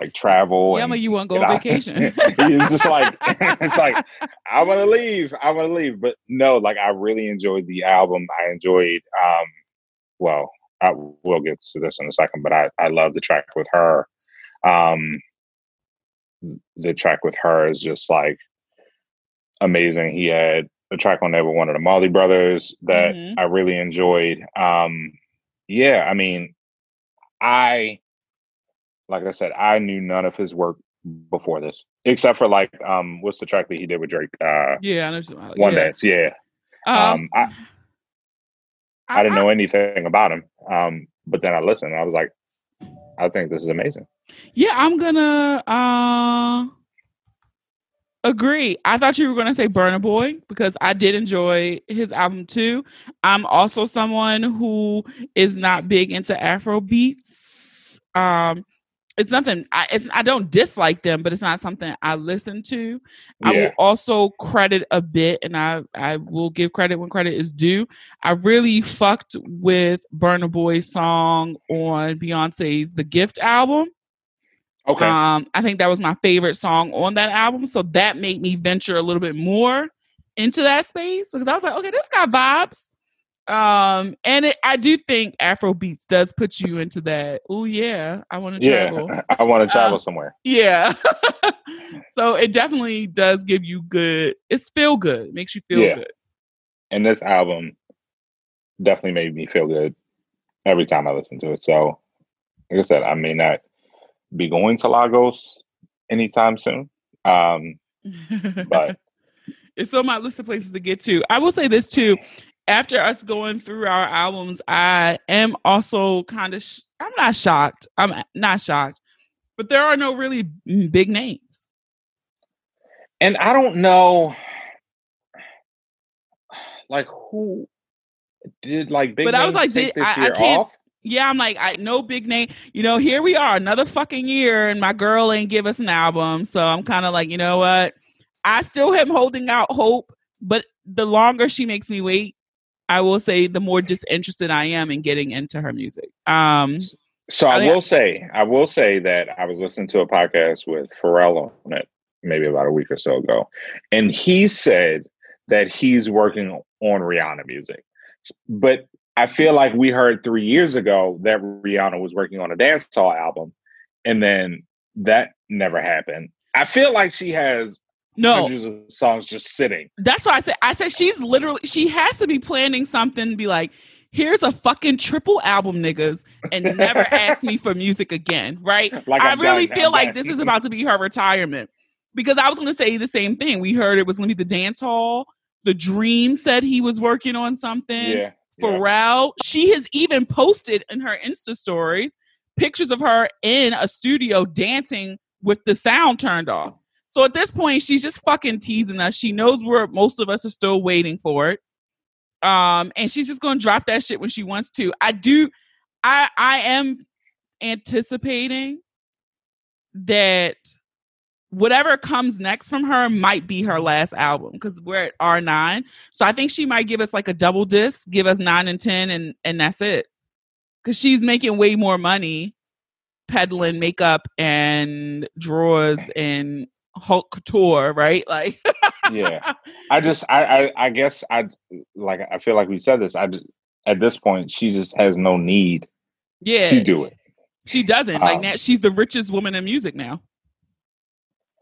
[0.00, 0.74] like travel.
[0.76, 1.96] yeah, and, but you want to go on vacation.
[2.16, 3.16] it's just like
[3.60, 4.04] it's like
[4.50, 5.34] I want to leave.
[5.42, 6.00] I want to leave.
[6.00, 8.26] But no, like I really enjoyed the album.
[8.40, 9.00] I enjoyed.
[9.22, 9.46] um
[10.18, 13.46] Well, I will get to this in a second, but I I love the track
[13.56, 14.06] with her.
[14.64, 15.20] Um
[16.76, 18.38] The track with her is just like
[19.60, 20.16] amazing.
[20.16, 23.34] He had a track on there with one of the Marley Brothers that Mhm.
[23.38, 24.44] I really enjoyed.
[24.56, 25.12] Um
[25.68, 26.54] Yeah, I mean,
[27.40, 28.00] I
[29.08, 30.76] like I said, I knew none of his work
[31.30, 34.28] before this, except for like um, what's the track that he did with Drake?
[34.40, 35.16] Uh, yeah, I know.
[35.18, 35.82] what you're talking One about.
[35.84, 36.04] Dance.
[36.04, 36.30] Yeah,
[36.86, 37.12] Yeah.
[37.12, 37.48] Um, I-
[39.10, 41.92] I didn't know anything about him, um, but then I listened.
[41.92, 42.30] and I was like,
[43.18, 44.06] I think this is amazing.
[44.52, 46.66] Yeah, I'm gonna uh
[48.24, 48.76] agree.
[48.84, 52.84] I thought you were gonna say Burna Boy because I did enjoy his album too.
[53.22, 55.04] I'm also someone who
[55.34, 58.00] is not big into Afro beats.
[58.14, 58.64] Um
[59.18, 63.00] it's nothing I it's, I don't dislike them, but it's not something I listen to.
[63.42, 67.50] I will also credit a bit, and I I will give credit when credit is
[67.50, 67.86] due.
[68.22, 73.88] I really fucked with Burna Boy's song on Beyonce's The Gift album.
[74.88, 78.40] Okay, Um, I think that was my favorite song on that album, so that made
[78.42, 79.88] me venture a little bit more
[80.36, 82.88] into that space because I was like, okay, this got vibes.
[83.52, 87.42] Um, and it, I do think Afro beats does put you into that.
[87.48, 88.90] Oh yeah, I want to yeah.
[88.90, 89.10] travel.
[89.38, 90.34] I want to travel Uh, somewhere.
[90.44, 90.94] Yeah.
[92.14, 94.34] so it definitely does give you good.
[94.50, 95.28] It's feel good.
[95.28, 95.94] It makes you feel Yeah.
[95.94, 96.12] good.
[96.90, 97.76] And this album
[98.82, 99.94] definitely made me feel good
[100.66, 101.62] every time I listen to it.
[101.64, 101.98] So,
[102.70, 103.60] like I said, I may not
[104.34, 105.58] be going to Lagos
[106.10, 106.90] anytime soon.
[107.24, 107.78] Um,
[108.68, 108.98] but
[109.76, 111.22] it's on my list of places to get to.
[111.30, 112.16] I will say this too.
[112.66, 117.88] After us going through our albums, I am also kind of, sh- I'm not shocked.
[117.96, 119.00] I'm not shocked,
[119.56, 121.68] but there are no really big names.
[123.20, 124.34] and I don't know,
[126.90, 127.66] like who
[128.62, 129.24] did like big.
[129.26, 130.76] But I was like, take did- this I- I year can't- off?
[131.02, 132.48] Yeah, I'm like, I no big name.
[132.72, 135.88] You know, here we are, another fucking year, and my girl ain't give us an
[135.88, 136.44] album.
[136.44, 137.94] So I'm kind of like, you know what?
[138.44, 142.34] I still am holding out hope, but the longer she makes me wait,
[142.88, 146.10] I will say the more disinterested I am in getting into her music.
[146.26, 146.78] Um,
[147.30, 150.90] So I will say, I will say that I was listening to a podcast with
[151.00, 151.88] Pharrell on it
[152.22, 153.48] maybe about a week or so ago,
[153.92, 155.04] and he said
[155.48, 157.84] that he's working on Rihanna music,
[158.48, 158.86] but
[159.18, 163.18] I feel like we heard three years ago that Rihanna was working on a dancehall
[163.18, 163.52] album,
[164.04, 164.62] and then
[164.94, 166.28] that never happened.
[166.54, 167.80] I feel like she has
[168.16, 169.90] no, hundreds of songs just sitting.
[169.98, 173.36] That's why I said I said she's literally she has to be planning something to
[173.36, 173.72] be like,
[174.12, 178.92] here's a fucking triple album, niggas, and never ask me for music again, right?
[179.08, 180.22] Like I I'm really done, feel I'm like done.
[180.22, 181.70] this is about to be her retirement.
[182.14, 183.58] Because I was gonna say the same thing.
[183.58, 185.26] We heard it was gonna be the dance hall.
[185.64, 188.16] The-Dream said he was working on something.
[188.16, 188.30] Yeah.
[188.58, 188.68] Yeah.
[188.68, 192.12] Pharrell, she has even posted in her Insta stories
[192.58, 196.74] pictures of her in a studio dancing with the sound turned off.
[197.10, 199.14] So at this point, she's just fucking teasing us.
[199.14, 201.60] She knows where most of us are still waiting for it.
[202.42, 204.92] Um, and she's just gonna drop that shit when she wants to.
[205.00, 205.48] I do
[206.04, 207.06] I I am
[207.60, 208.80] anticipating
[209.94, 210.56] that
[211.50, 215.82] whatever comes next from her might be her last album because we're at R9.
[216.12, 218.80] So I think she might give us like a double disc, give us nine and
[218.80, 220.06] ten, and and that's it.
[220.82, 222.54] because she's making way more money
[223.28, 228.26] peddling makeup and drawers and Hulk couture, right?
[228.28, 228.58] Like,
[229.12, 229.52] yeah.
[229.90, 231.48] I just, I, I, I guess I
[231.94, 232.20] like.
[232.30, 233.14] I feel like we said this.
[233.14, 233.44] I just,
[233.86, 235.86] at this point, she just has no need.
[236.40, 237.16] Yeah, to do it.
[237.66, 238.56] She doesn't like Um, now.
[238.56, 240.22] She's the richest woman in music now.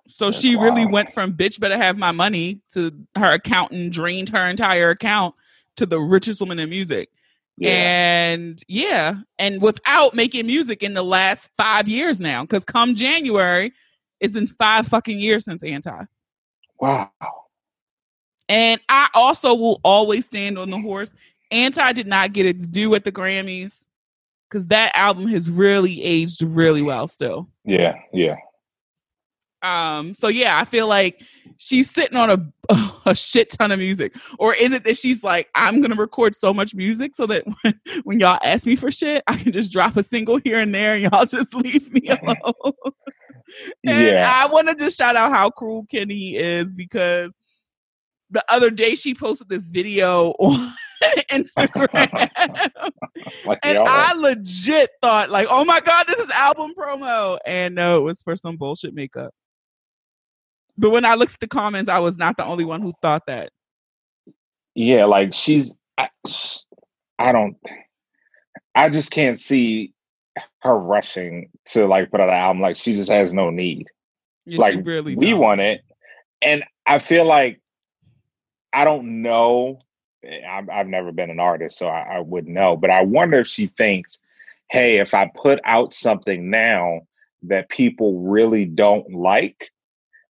[0.09, 4.29] So That's she really went from bitch better have my money to her accountant drained
[4.31, 5.35] her entire account
[5.77, 7.11] to the richest woman in music.
[7.59, 7.71] Yeah.
[7.71, 13.73] And yeah, and without making music in the last five years now, because come January,
[14.21, 16.05] it's been five fucking years since Anti.
[16.79, 17.11] wow.
[18.49, 21.15] And I also will always stand on the horse.
[21.51, 23.87] Anti did not get its due at the Grammys
[24.49, 27.49] because that album has really aged really well still.
[27.65, 27.95] Yeah.
[28.13, 28.37] Yeah.
[29.67, 31.21] Um, so yeah, I feel like
[31.57, 34.15] she's sitting on a a shit ton of music.
[34.39, 37.81] Or is it that she's like, I'm gonna record so much music so that when,
[38.05, 40.95] when y'all ask me for shit, I can just drop a single here and there
[40.95, 42.73] and y'all just leave me alone.
[43.85, 44.33] and Yeah.
[44.33, 47.35] I wanna just shout out how cruel Kenny is because
[48.31, 50.73] the other day she posted this video on
[51.31, 52.31] Instagram.
[53.45, 53.79] Like And.
[53.79, 57.39] I legit thought, like, oh my God, this is album promo.
[57.47, 59.33] And no, it was for some bullshit makeup.
[60.79, 63.27] But when I looked at the comments, I was not the only one who thought
[63.27, 63.51] that.
[64.75, 65.05] yeah.
[65.05, 65.73] Like she's.
[65.99, 66.09] I,
[67.19, 67.57] I don't.
[68.75, 69.95] I just can't see
[70.61, 72.61] her rushing to like put out an album.
[72.61, 73.89] Like she just has no need.
[74.45, 75.41] Yeah, like she really we don't.
[75.41, 75.83] want it,
[76.43, 77.61] and I feel like
[78.73, 79.79] I don't know.
[80.25, 82.77] Eh, I've, I've never been an artist, so I, I wouldn't know.
[82.77, 84.19] But I wonder if she thinks,
[84.71, 87.01] "Hey, if I put out something now
[87.45, 89.71] that people really don't like,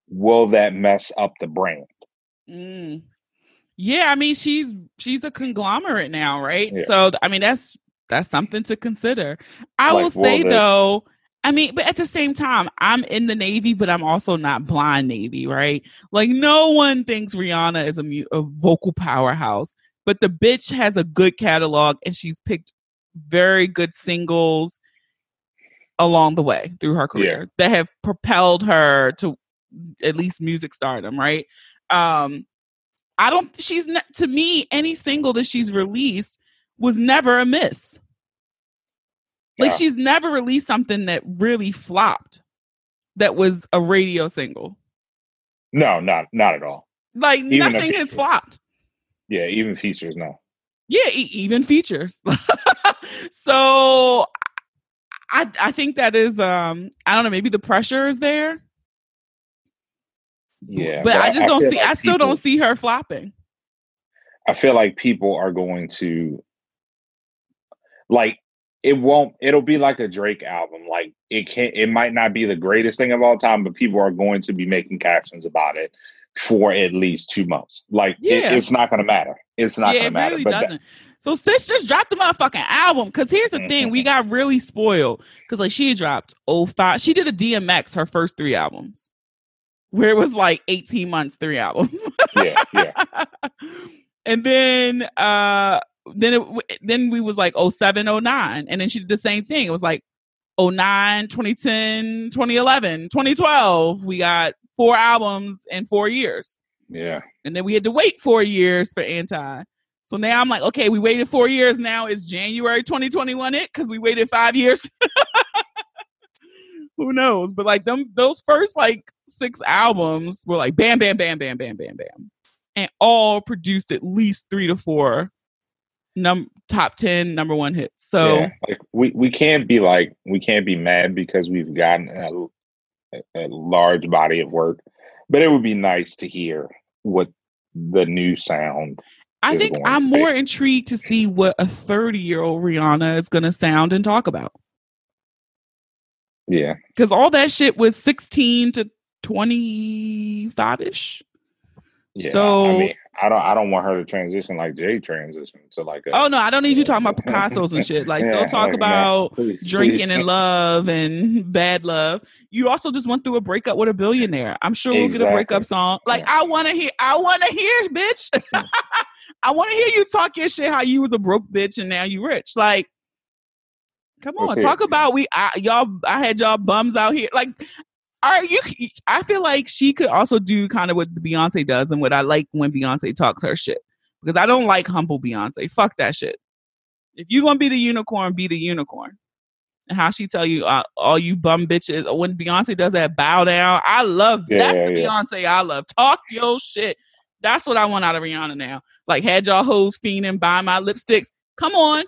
[0.08, 1.86] will that mess up the brand?"
[2.48, 3.02] Mm.
[3.76, 6.72] Yeah, I mean she's she's a conglomerate now, right?
[6.74, 6.84] Yeah.
[6.86, 7.76] So I mean that's
[8.08, 9.38] that's something to consider.
[9.78, 11.04] I Like, will say though,
[11.44, 14.66] I mean, but at the same time, I'm in the Navy, but I'm also not
[14.66, 15.82] blind Navy, right?
[16.12, 20.96] Like no one thinks Rihanna is a, mu- a vocal powerhouse, but the bitch has
[20.96, 22.72] a good catalog and she's picked
[23.28, 24.80] very good singles
[25.98, 29.36] along the way through her career that have propelled her to
[30.02, 31.46] at least music stardom, right?
[31.90, 32.46] Um
[33.18, 36.38] I don't she's not to me any single that she's released
[36.78, 37.98] was never a miss.
[39.58, 42.42] Like she's never released something that really flopped
[43.16, 44.76] that was a radio single.
[45.72, 46.86] No, not not at all.
[47.14, 48.58] Like Even nothing has flopped.
[49.28, 50.38] Yeah, even features, no.
[50.88, 52.20] Yeah, e- even features.
[53.30, 54.26] so
[55.30, 58.62] I I think that is um I don't know, maybe the pressure is there.
[60.68, 63.32] Yeah, But, I just don't see like I still people- don't see her flopping.
[64.48, 66.42] I feel like people are going to
[68.08, 68.38] like
[68.82, 70.86] it won't it'll be like a Drake album.
[70.88, 71.74] Like it can't.
[71.74, 74.52] it might not be the greatest thing of all time, but people are going to
[74.52, 75.92] be making captions about it
[76.36, 77.84] for at least two months.
[77.90, 79.36] Like it- it's not gonna matter.
[79.56, 80.34] It's not yeah, gonna it matter.
[80.36, 80.82] really but doesn't.
[81.18, 83.10] So sis just dropped the motherfucking album.
[83.10, 84.04] Cause here's the thing, we mm-hmm.
[84.04, 85.24] got really spoiled.
[85.48, 87.00] Cause like she dropped 05.
[87.00, 89.10] She did a DMX her first three albums.
[89.96, 91.98] Where it was like 18 months, three albums.
[92.36, 92.92] yeah, yeah.
[94.26, 95.80] and then uh
[96.14, 99.66] then it then we was like 07 09 and then she did the same thing
[99.66, 100.02] it was like
[100.60, 107.22] 09 2010 2011 2012 we got four albums in four years Yeah.
[107.44, 109.62] and then we had to wait four years for anti
[110.04, 113.90] so now i'm like okay we waited four years now is january 2021 it because
[113.90, 114.88] we waited five years
[116.96, 121.38] who knows but like them those first like six albums were like bam bam bam
[121.38, 122.30] bam bam bam bam
[122.74, 125.30] and all produced at least three to four
[126.14, 128.50] num top 10 number one hits so yeah.
[128.68, 133.46] Like we, we can't be like we can't be mad because we've gotten a, a
[133.48, 134.80] large body of work.
[135.28, 136.68] But it would be nice to hear
[137.02, 137.28] what
[137.74, 139.00] the new sound
[139.42, 143.42] i think i'm more intrigued to see what a 30 year old rihanna is going
[143.42, 144.52] to sound and talk about
[146.48, 146.74] yeah.
[146.88, 148.90] because all that shit was 16 to
[149.22, 151.22] 25 ish.
[152.14, 155.70] Yeah, So- I mean, I don't, I don't want her to transition like Jay transitioned
[155.72, 156.02] to like.
[156.06, 158.06] A, Oh no, I don't need you talking about Picasso's and shit.
[158.06, 160.10] Like, Yeah, still talk like, about please, drinking please.
[160.10, 162.20] and love and bad love.
[162.50, 164.56] You also just went through a breakup with a billionaire.
[164.60, 165.98] I'm sure we'll get a breakup song.
[166.06, 166.90] Like, I want to hear.
[166.98, 168.30] I want to hear, bitch.
[169.42, 170.70] I want to hear you talk your shit.
[170.70, 172.52] How you was a broke bitch and now you rich.
[172.54, 172.86] Like,
[174.20, 175.26] come on, talk about we.
[175.32, 177.28] I, y'all, I had y'all bums out here.
[177.32, 177.48] Like,
[178.22, 178.60] are you?
[179.06, 182.22] I feel like she could also do kind of what Beyonce does and what I
[182.22, 183.78] like when Beyonce talks her shit
[184.22, 185.70] because I don't like humble Beyonce.
[185.70, 186.36] Fuck that shit.
[187.14, 189.18] If you're gonna be the unicorn, be the unicorn.
[189.88, 193.44] And how she tell you, uh, all you bum bitches, when Beyonce does that bow
[193.44, 195.08] down, I love Yeah, that's yeah, the yeah.
[195.08, 195.84] Beyonce I love.
[195.96, 196.96] Talk your shit.
[197.40, 198.80] That's what I want out of Rihanna now.
[199.06, 201.28] Like had y'all hoes fiending, buy my lipsticks.
[201.56, 202.04] Come on.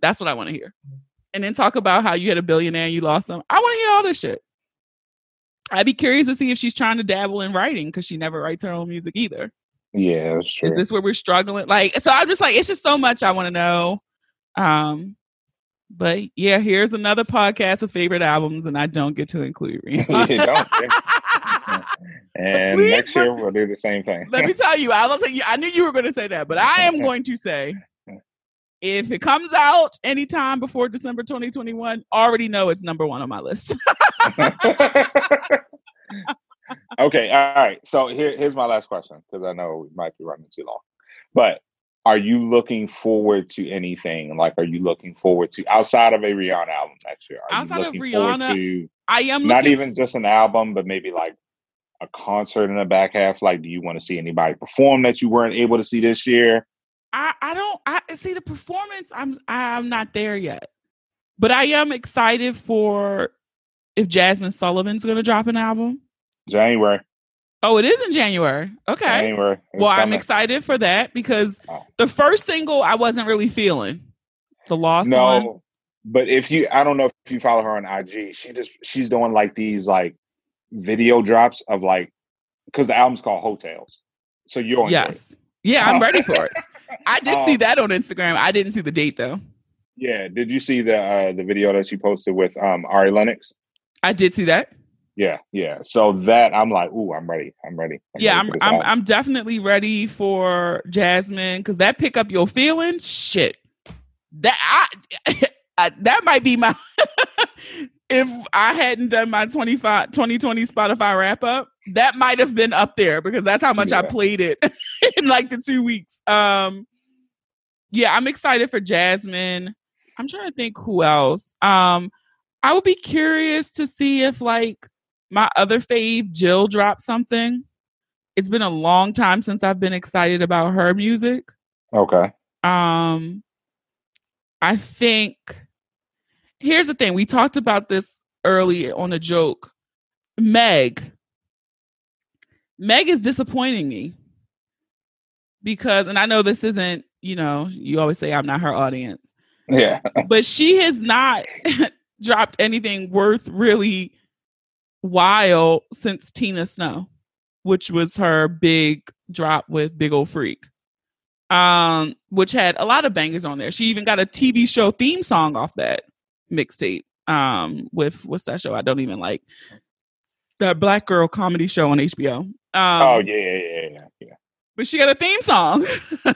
[0.00, 0.74] That's what I want to hear.
[1.32, 3.42] And then talk about how you had a billionaire and you lost them.
[3.50, 4.42] I want to hear all this shit.
[5.70, 8.40] I'd be curious to see if she's trying to dabble in writing because she never
[8.40, 9.50] writes her own music either.
[9.92, 10.70] Yeah, that's true.
[10.70, 11.66] Is this where we're struggling?
[11.66, 14.02] Like, so I'm just like, it's just so much I want to know.
[14.56, 15.16] Um,
[15.90, 20.30] but yeah, here's another podcast of favorite albums, and I don't get to include Rihanna.
[20.30, 21.86] You don't,
[22.34, 24.26] and Please, next year we'll do the same thing.
[24.30, 26.48] Let me tell you, I was like, I knew you were going to say that,
[26.48, 27.74] but I am going to say,
[28.84, 33.40] if it comes out anytime before December 2021, already know it's number one on my
[33.40, 33.74] list.
[36.98, 37.78] okay, all right.
[37.84, 40.80] So here, here's my last question because I know we might be running too long.
[41.32, 41.62] But
[42.04, 44.36] are you looking forward to anything?
[44.36, 47.40] Like, are you looking forward to outside of a Rihanna album next year?
[47.50, 50.74] Are Outside you of looking forward Rihanna, to I am not even just an album,
[50.74, 51.36] but maybe like
[52.02, 53.40] a concert in the back half?
[53.40, 56.26] Like, do you want to see anybody perform that you weren't able to see this
[56.26, 56.66] year?
[57.14, 59.08] I, I don't I see the performance.
[59.14, 60.70] I'm I'm not there yet,
[61.38, 63.30] but I am excited for
[63.94, 66.00] if Jazmine Sullivan's going to drop an album.
[66.50, 67.00] January.
[67.62, 68.68] Oh, it is in January.
[68.88, 69.04] Okay.
[69.28, 69.58] January.
[69.72, 71.84] Well, I'm excited for that because Oh.
[71.98, 74.02] the first single I wasn't really feeling.
[74.66, 75.60] The lost no, one.
[76.04, 78.34] but if you, I don't know if you follow her on IG.
[78.34, 80.16] She just she's doing like these like
[80.72, 82.12] video drops of like
[82.66, 84.00] because the album's called Heaux Tales.
[84.48, 85.36] So you're on Yes.
[85.62, 86.52] Yeah, I'm ready for it.
[87.06, 88.36] I did see Um, that on Instagram.
[88.36, 89.40] I didn't see the date though.
[89.96, 90.28] Yeah.
[90.28, 93.52] Did you see the uh the video that she posted with um Ari Lennox?
[94.02, 94.72] I did see that.
[95.16, 95.78] Yeah, yeah.
[95.84, 97.54] So that I'm like, ooh, I'm ready.
[97.64, 98.00] I'm ready.
[98.18, 98.82] yeah, ready I'm I'm album.
[98.90, 103.06] I'm definitely ready for Jazmine because that pick up your feelings.
[103.06, 103.56] Shit,
[104.40, 104.58] that
[105.28, 106.74] I, I that might be my
[108.10, 112.96] if I hadn't done my 25 2020 Spotify wrap up, that might have been up
[112.96, 114.58] there because that's how much I played it
[115.16, 116.20] in like the two weeks.
[116.26, 116.86] Um,
[117.90, 119.72] yeah, I'm excited for Jazmine.
[120.18, 121.54] I'm trying to think who else.
[121.60, 122.10] Um,
[122.62, 124.88] I would be curious to see if like
[125.30, 127.64] my other fave Jill dropped something.
[128.36, 131.50] It's been a long time since I've been excited about her music.
[131.92, 132.32] okay.
[132.62, 133.42] Um,
[134.62, 135.36] I think
[136.58, 137.12] here's the thing.
[137.12, 139.72] We talked about this early on a joke.
[140.38, 141.12] Meg.
[142.84, 144.12] Meg is disappointing me
[145.62, 149.32] because, and I know this isn't, you know, you always say I'm not her audience,
[149.68, 150.00] Yeah.
[150.28, 151.46] but she has not
[152.22, 154.12] dropped anything worth really
[155.00, 157.08] while since Tina Snow,
[157.62, 160.64] which was her big drop with Big Ole Freak.
[161.50, 163.70] Um, which had a lot of bangers on there.
[163.70, 166.02] She even got a TV show theme song off that
[166.52, 167.04] mixtape.
[167.26, 168.74] Um, with what's that show?
[168.74, 169.42] I don't even like
[170.60, 172.40] that black girl comedy show on HBO.
[172.40, 174.34] Um, oh yeah, yeah, yeah, yeah, yeah.
[174.76, 175.86] but she got a theme song.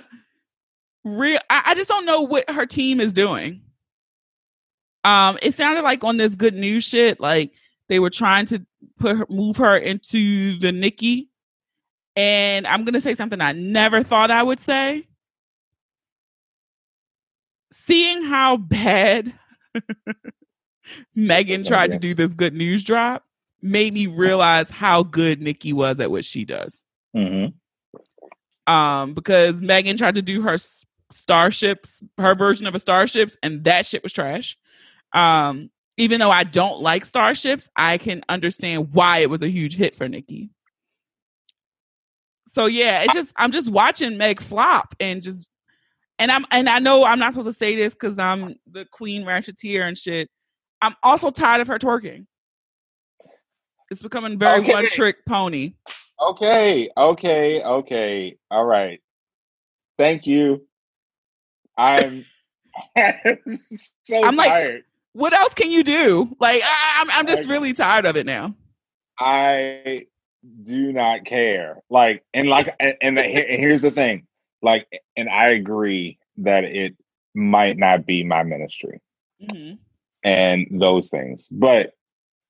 [1.04, 3.62] Real, I, I just don't know what her team is doing.
[5.04, 7.52] Um, it sounded like on this good news shit, like
[7.88, 8.64] they were trying to
[8.98, 11.28] put her, move her into the Nicki.
[12.16, 15.06] And I'm gonna say something I never thought I would say.
[17.72, 19.32] Seeing how bad
[21.14, 23.24] Megan tried to do this good news drop
[23.60, 26.84] made me realize how good Nicki was at what she does.
[27.16, 28.72] Mm-hmm.
[28.72, 33.64] um because Megan tried to do her s- starships her version of a starships and
[33.64, 34.58] that shit was trash.
[35.14, 39.74] Um even though I don't like starships I can understand why it was a huge
[39.74, 40.50] hit for Nicki.
[42.46, 45.48] So yeah it's just I'm just watching Meg flop and just
[46.18, 49.24] and I'm and I know I'm not supposed to say this because I'm the queen
[49.24, 50.28] ratcheteer and shit.
[50.82, 52.26] I'm also tired of her twerking
[53.90, 54.72] it's becoming very Okay.
[54.72, 55.74] one trick pony
[56.20, 58.36] Okay, okay, okay.
[58.50, 59.00] All right.
[60.00, 60.66] Thank you.
[61.76, 62.24] I'm
[64.02, 64.82] so I'm like- tired.
[65.12, 66.34] what else can you do?
[66.40, 68.52] Like I, I'm, I'm just really tired of it now.
[69.16, 70.06] I
[70.62, 71.76] do not care.
[71.88, 74.26] Like, and like, and, and the, here- here's the thing.
[74.60, 76.96] Like, and I agree that it
[77.34, 79.00] might not be my ministry
[79.40, 79.78] Mhm.
[80.24, 81.92] and those things, but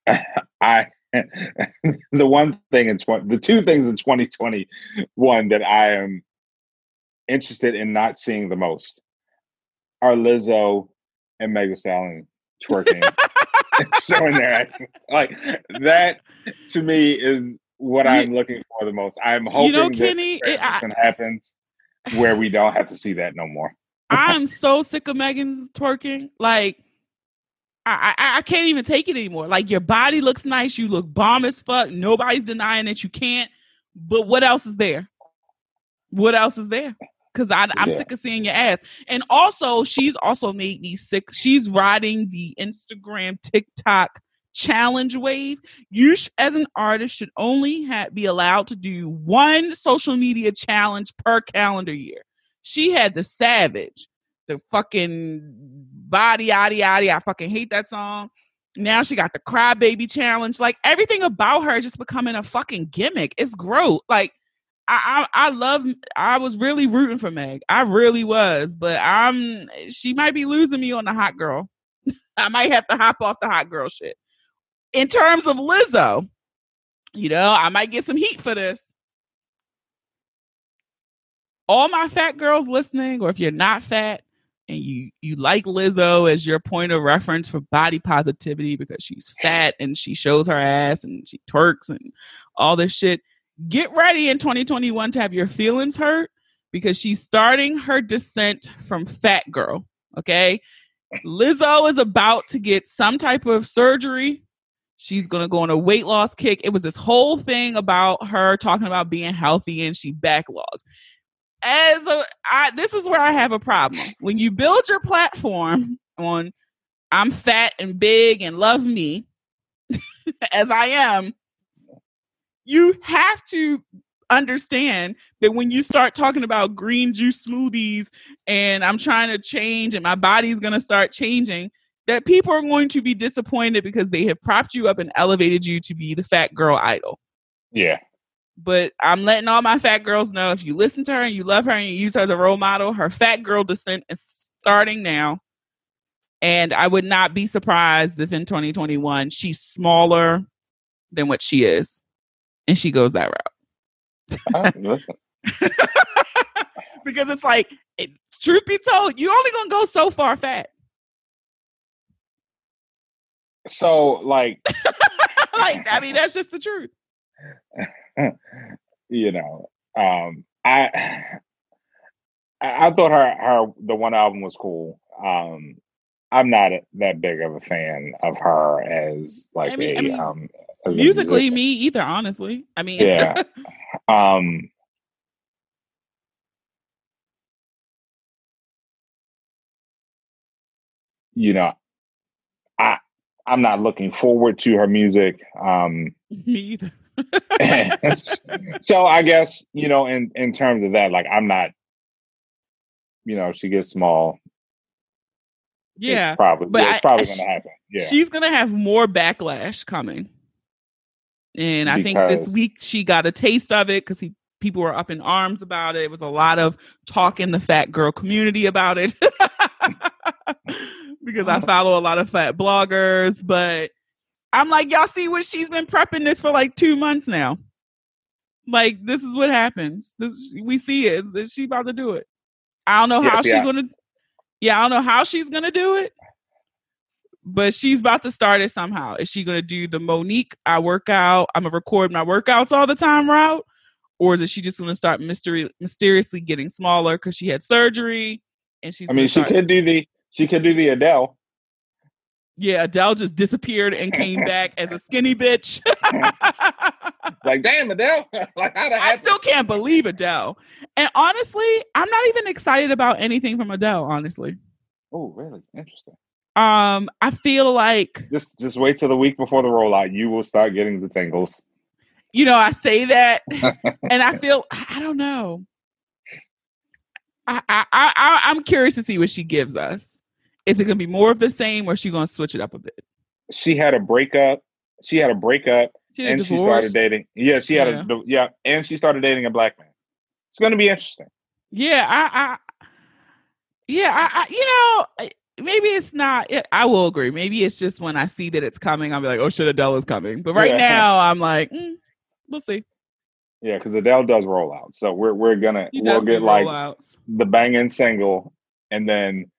[0.63, 0.87] I.
[2.13, 6.23] the one thing in 20, the two things in 2021 that I am
[7.27, 9.01] interested in not seeing the most
[10.03, 10.89] are Lizzo
[11.41, 12.27] and Megan Stallion
[12.69, 13.03] twerking,
[14.03, 14.81] showing their ass.
[15.11, 15.33] Like
[15.81, 16.21] that
[16.71, 19.19] to me is what You- I'm looking for the most.
[19.25, 21.55] I'm hoping You know, that Kenny, the it, I, happens
[22.15, 23.75] where we don't have to see that no more.
[24.11, 26.31] I'm so sick of Megan's twerking.
[26.39, 26.83] Like,
[27.89, 29.47] I, I, I can't even take it anymore.
[29.47, 30.77] Like, your body looks nice.
[30.79, 31.91] You look bomb as fuck.
[31.91, 33.51] Nobody's denying that you can't.
[33.95, 35.09] But what else is there?
[36.11, 36.97] What else is there?
[37.33, 37.99] Because I'm yeah.
[37.99, 38.83] sick of seeing your ass.
[39.07, 41.33] And also, she's also made me sick.
[41.33, 44.21] She's riding the Instagram, TikTok
[44.55, 45.61] challenge wave.
[45.91, 50.53] You, sh- as an artist, should only ha- be allowed to do one social media
[50.53, 52.23] challenge per calendar year.
[52.63, 54.09] She had the Savage,
[54.49, 57.15] the fucking body, yaddy, yaddy.
[57.15, 58.31] I fucking hate that song.
[58.77, 60.61] Now she got the crybaby challenge.
[60.61, 63.35] Like everything about her just becoming a fucking gimmick.
[63.37, 64.01] It's gross.
[64.09, 64.33] Like
[64.87, 65.87] I, I, I love.
[66.17, 67.63] I was really rooting for Meg.
[67.69, 69.69] I really was, but I'm.
[69.91, 71.69] She might be losing me on the hot girl.
[72.37, 74.17] I might have to hop off the hot girl shit.
[74.93, 76.29] In terms of Lizzo,
[77.13, 78.85] you know, I might get some heat for this
[81.69, 84.23] all my fat girls listening, or if you're not fat
[84.69, 89.35] and you you like Lizzo as your point of reference for body positivity because she's
[89.41, 92.13] fat and she shows her ass and she twerks and
[92.57, 93.23] all this shit,
[93.69, 96.31] get ready in 2021 to have your feelings hurt
[96.73, 99.87] because she's starting her descent from fat girl.
[100.17, 100.61] Okay.
[101.25, 104.43] Lizzo is about to get some type of surgery.
[104.99, 106.61] She's going to go on a weight loss kick.
[106.65, 110.83] It was this whole thing about her talking about being healthy and she backlogged
[111.63, 114.01] as a I, this is where I have a problem.
[114.21, 116.53] When you build your platform on
[117.11, 119.27] I'm fat and big and love me
[120.53, 121.35] as I am,
[122.65, 123.83] you have to
[124.31, 128.09] understand that when you start talking about green juice smoothies
[128.47, 131.71] and I'm trying to change and my body's going to start changing,
[132.07, 135.65] that people are going to be disappointed because they have propped you up and elevated
[135.65, 137.19] you to be the fat girl idol.
[137.73, 137.99] Yeah.
[138.61, 141.45] But I'm letting all my fat girls know if you listen to her and you
[141.45, 144.51] love her and you use her as a role model, her fat girl descent is
[144.61, 145.39] starting now.
[146.43, 150.45] And I would not be surprised if in 2021 she's smaller
[151.13, 152.03] than what she is.
[152.67, 155.01] And she goes that route.
[157.05, 160.71] because it's like, it, truth be told, you're only going to go so far fat.
[163.69, 164.61] So, like,
[165.59, 166.91] like, I mean, that's just the truth.
[169.09, 170.91] you know, um, I
[172.61, 175.01] I thought her her the one album was cool.
[175.25, 175.77] Um,
[176.31, 179.99] I'm not a, that big of a fan of her as like I mean, a
[179.99, 180.49] I mean, um
[180.87, 182.03] musically me either.
[182.03, 183.43] Honestly, I mean, yeah.
[184.09, 184.71] um,
[191.35, 191.73] you know,
[192.79, 192.99] I
[193.47, 195.41] I'm not looking forward to her music.
[195.61, 196.93] Um, me either.
[198.81, 201.71] so I guess you know, in in terms of that, like I'm not,
[203.25, 204.39] you know, she gets small.
[205.97, 207.71] Yeah, it's probably but yeah, it's probably gonna happen.
[207.91, 210.29] Yeah, she's gonna have more backlash coming,
[211.57, 214.95] and I think this week she got a taste of it because he people were
[214.95, 216.03] up in arms about it.
[216.03, 219.15] It was a lot of talk in the fat girl community about it.
[221.25, 221.67] because I uh-huh.
[221.67, 223.91] follow a lot of fat bloggers, but
[224.53, 227.59] I'm like, y'all see what she's been prepping this for like two months now.
[228.67, 230.15] Like, this is what happens.
[230.19, 231.25] This we see it.
[231.35, 232.27] Is she about to do it?
[232.87, 233.65] I don't know how yes, she's yeah.
[233.65, 233.83] gonna.
[234.61, 236.13] Yeah, I don't know how she's gonna do it,
[237.45, 239.15] but she's about to start it somehow.
[239.15, 240.55] Is she gonna do the Mo'Nique?
[240.67, 241.49] I work out.
[241.55, 243.65] I'm gonna record my workouts all the time route,
[244.19, 248.43] or is it she just gonna start mystery mysteriously getting smaller because she had surgery
[248.83, 249.09] and she's?
[249.09, 251.38] I mean, she could do the she could do the Adele.
[252.61, 255.81] Yeah, Adele just disappeared and came back as a skinny bitch.
[257.45, 258.29] like, damn, Adele.
[258.57, 260.59] like, I still can't believe Adele.
[260.97, 264.57] And honestly, I'm not even excited about anything from Adele, honestly.
[265.13, 265.63] Oh, really?
[265.75, 266.15] Interesting.
[266.57, 270.13] Um, I feel like just just wait till the week before the rollout.
[270.13, 271.63] You will start getting the tingles.
[272.33, 275.65] You know, I say that, and I feel I don't know.
[277.47, 280.18] I I I I'm curious to see what she gives us.
[280.69, 282.55] Is it going to be more of the same, or is she going to switch
[282.55, 283.05] it up a bit?
[283.51, 284.61] She had a breakup.
[285.03, 287.27] She had a breakup, she and she started dating.
[287.35, 288.03] Yeah, she had yeah.
[288.11, 289.89] a yeah, and she started dating a black man.
[290.51, 291.29] It's going to be interesting.
[291.71, 292.83] Yeah, I, I
[293.87, 294.67] yeah, I, I, you
[295.25, 296.51] know, maybe it's not.
[296.73, 297.31] I will agree.
[297.31, 299.97] Maybe it's just when I see that it's coming, I'll be like, oh shit, Adele
[299.97, 300.43] is coming.
[300.43, 300.77] But right yeah.
[300.89, 301.95] now, I'm like, mm,
[302.49, 302.85] we'll see.
[303.63, 306.97] Yeah, because Adele does roll out, so we're we're gonna we'll get like
[307.27, 308.53] the banging single,
[308.91, 309.51] and then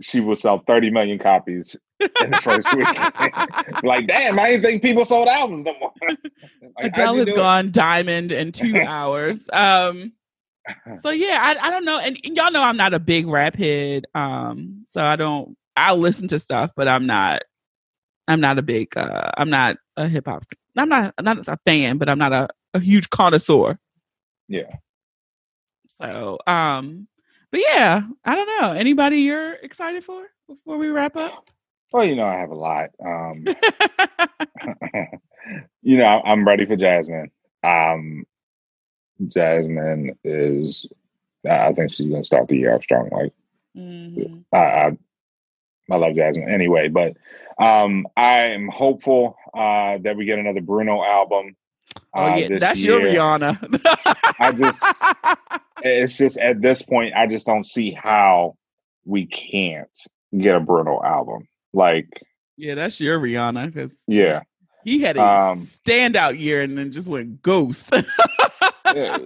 [0.00, 2.86] she will sell 30 million copies in the first week.
[3.82, 5.92] like, damn, I didn't think people sold albums no more.
[6.08, 7.72] like, Adele has gone it?
[7.72, 9.40] diamond in two hours.
[9.52, 10.12] Um,
[11.00, 13.56] so yeah, I, I don't know, and, and y'all know I'm not a big rap
[13.56, 15.56] head, um, so I don't.
[15.76, 17.42] I'll listen to stuff, but I'm not.
[18.28, 18.96] I'm not a big.
[18.96, 20.44] Uh, I'm not a hip hop.
[20.76, 23.78] I'm not not a fan, but I'm not a, a huge connoisseur.
[24.48, 24.76] Yeah.
[25.88, 27.08] So, um,
[27.50, 28.72] but yeah, I don't know.
[28.72, 31.50] Anybody you're excited for before we wrap up?
[31.92, 32.90] Well, you know, I have a lot.
[33.04, 33.44] Um,
[35.82, 37.30] you know, I'm ready for Jazmine.
[37.62, 38.24] Um,
[39.22, 40.86] Jazmine is,
[41.48, 43.08] I think she's going to start the year off strong.
[43.10, 43.32] Like,
[43.76, 44.40] mm-hmm.
[44.52, 44.96] I, I,
[45.90, 47.16] I, love Jazmine anyway, but
[47.58, 51.56] um, I'm hopeful uh, that we get another Bruno album.
[52.14, 53.00] Oh uh, yeah, that's year.
[53.00, 53.80] your Rihanna.
[54.40, 54.84] I just,
[55.82, 58.56] it's just at this point, I just don't see how
[59.04, 59.88] we can't
[60.36, 61.48] get a Bruno album.
[61.72, 62.08] Like,
[62.56, 63.66] yeah, that's your Rihanna.
[63.66, 64.42] Because yeah,
[64.84, 67.92] he had a um, standout year and then just went ghost.
[68.94, 69.18] yeah.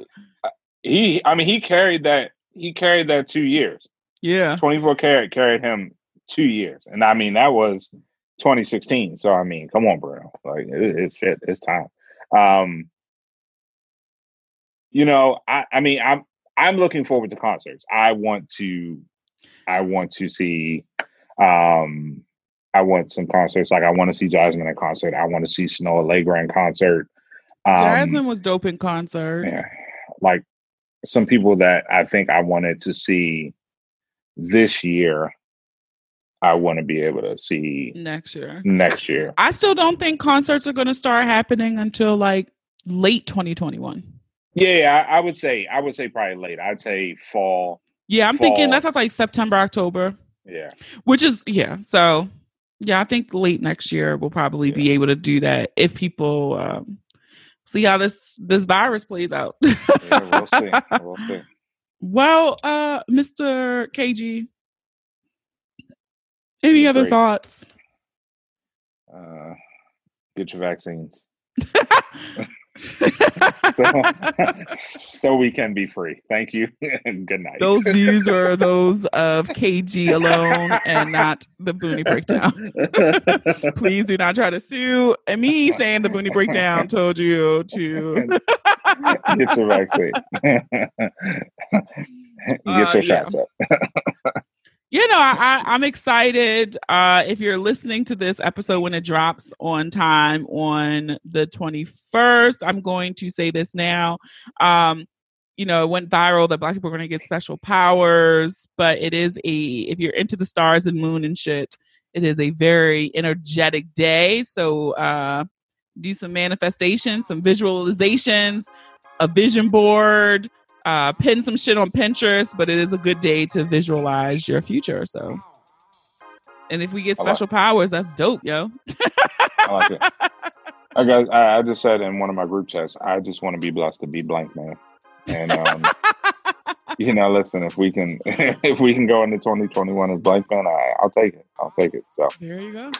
[0.83, 2.33] He, I mean, he carried that.
[2.53, 3.89] He carried that two years.
[4.21, 5.93] Yeah, twenty four carat carried him
[6.29, 7.89] two years, and I mean that was
[8.41, 9.19] 2016.
[9.19, 10.33] So I mean, come on, Bruno.
[10.45, 11.39] Like it, it's shit.
[11.43, 11.87] It's time.
[12.37, 12.91] Um,
[14.91, 16.25] you know, I, I mean, I'm
[16.57, 17.85] I'm looking forward to concerts.
[17.93, 19.01] I want to,
[19.67, 20.85] I want to see
[21.39, 22.23] um
[22.75, 23.71] I want some concerts.
[23.71, 25.15] Like I want to see Jazmine in concert.
[25.15, 27.09] I want to see Snoh Aalegra in concert.
[27.65, 29.45] Um, Jazmine was dope in concert.
[29.47, 29.65] Yeah,
[30.21, 30.45] like
[31.05, 33.55] some people that I think I wanted to see
[34.37, 35.35] this year.
[36.45, 38.61] I want to be able to see next year.
[38.65, 39.33] Next year.
[39.39, 42.49] I still don't think concerts are going to start happening until like
[42.87, 44.03] late 2021.
[44.55, 46.61] Yeah, I, I, would say I would say probably late.
[46.61, 47.81] I'd say fall.
[48.07, 48.49] Yeah, I'm fall.
[48.49, 50.15] thinking that's like September, October.
[50.45, 50.71] Yeah.
[51.05, 51.81] Which is yeah.
[51.81, 52.29] So
[52.81, 54.75] yeah, I think late next year we'll probably yeah.
[54.75, 56.99] be able to do that if people um,
[57.65, 59.57] see how this this virus plays out.
[59.63, 59.75] yeah,
[60.31, 60.71] we'll see.
[61.03, 61.43] We'll see.
[62.01, 63.89] Well, uh, Mr.
[63.93, 64.49] KG,
[66.65, 67.11] any other great.
[67.11, 67.67] thoughts?
[69.15, 69.55] Uh,
[70.37, 71.21] get your vaccines.
[72.77, 74.03] so,
[74.77, 76.21] so we can be free.
[76.29, 76.69] Thank you
[77.05, 77.61] and good night.
[77.61, 82.73] Those views are those of KG alone and not the Boonie Breakdown.
[83.77, 85.15] Please do not try to sue.
[85.27, 88.27] And me saying the Boonie Breakdown told you to
[89.37, 90.13] get your vaccine.
[90.43, 90.81] get
[92.67, 93.29] uh, your yeah.
[93.29, 94.45] shots up
[94.95, 96.79] you know, I, I, am excited.
[96.89, 102.59] Uh, if you're listening to this episode when it drops on time on the 21st,
[102.65, 104.19] I'm going to say this now.
[104.61, 105.07] Um,
[105.57, 108.99] you know, it went viral that black people are going to get special powers, but
[108.99, 111.75] it is a, if you're into the stars and moon and shit,
[112.13, 114.45] it is a very energetic day.
[114.45, 115.45] So, uh,
[116.01, 118.67] do some manifestations, some visualizations,
[119.19, 120.49] a vision board,
[120.85, 124.63] uh, pin some shit on Pinterest, but it is a good day to visualize your
[124.63, 125.07] future.
[125.07, 125.39] So,
[126.71, 128.71] and if we get special like powers, that's dope, yo.
[129.59, 130.03] I like it.
[130.97, 131.33] I got.
[131.33, 134.01] I, just said in one of my group chats, I just want to be blessed
[134.01, 134.77] to be blank, man.
[135.27, 135.83] And um,
[136.99, 140.95] you know, listen, if we can, if we can go into 2021 as Blankman, I,
[141.03, 141.47] I'll take it.
[141.59, 142.05] I'll take it.
[142.13, 142.91] So there you go.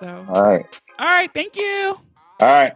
[0.00, 0.66] So all right,
[0.98, 1.32] all right.
[1.32, 1.98] Thank you.
[2.40, 2.74] All right.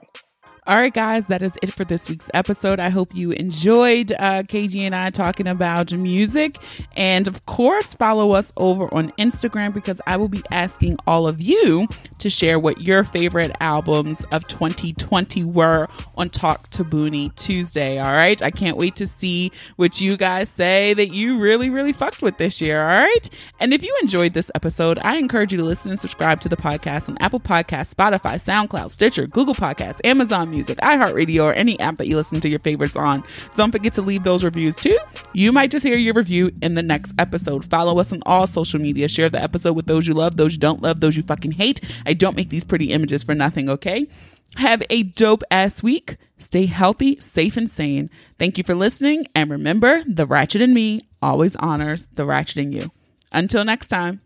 [0.70, 2.78] All right, guys, that is it for this week's episode.
[2.78, 6.58] I hope you enjoyed uh, KG and I talking about music.
[6.96, 11.40] And of course, follow us over on Instagram because I will be asking all of
[11.40, 11.88] you
[12.20, 17.98] to share what your favorite albums of 2020 were on Talk to Boonie Tuesday.
[17.98, 18.40] All right.
[18.40, 22.36] I can't wait to see what you guys say that you really, really fucked with
[22.36, 22.80] this year.
[22.80, 23.28] All right.
[23.58, 26.56] And if you enjoyed this episode, I encourage you to listen and subscribe to the
[26.56, 30.59] podcast on Apple Podcasts, Spotify, SoundCloud, Stitcher, Google Podcasts, Amazon Music.
[30.60, 33.24] Music, iHeartRadio, or any app that you listen to your favorites on.
[33.54, 34.98] Don't forget to leave those reviews too.
[35.32, 37.64] You might just hear your review in the next episode.
[37.64, 39.08] Follow us on all social media.
[39.08, 41.80] Share the episode with those you love, those you don't love, those you fucking hate.
[42.04, 44.06] I don't make these pretty images for nothing, okay?
[44.56, 46.16] Have a dope ass week.
[46.36, 48.10] Stay healthy, safe, and sane.
[48.38, 49.24] Thank you for listening.
[49.34, 52.90] And remember, the ratchet in me always honors the ratchet in you.
[53.32, 54.20] Until next time.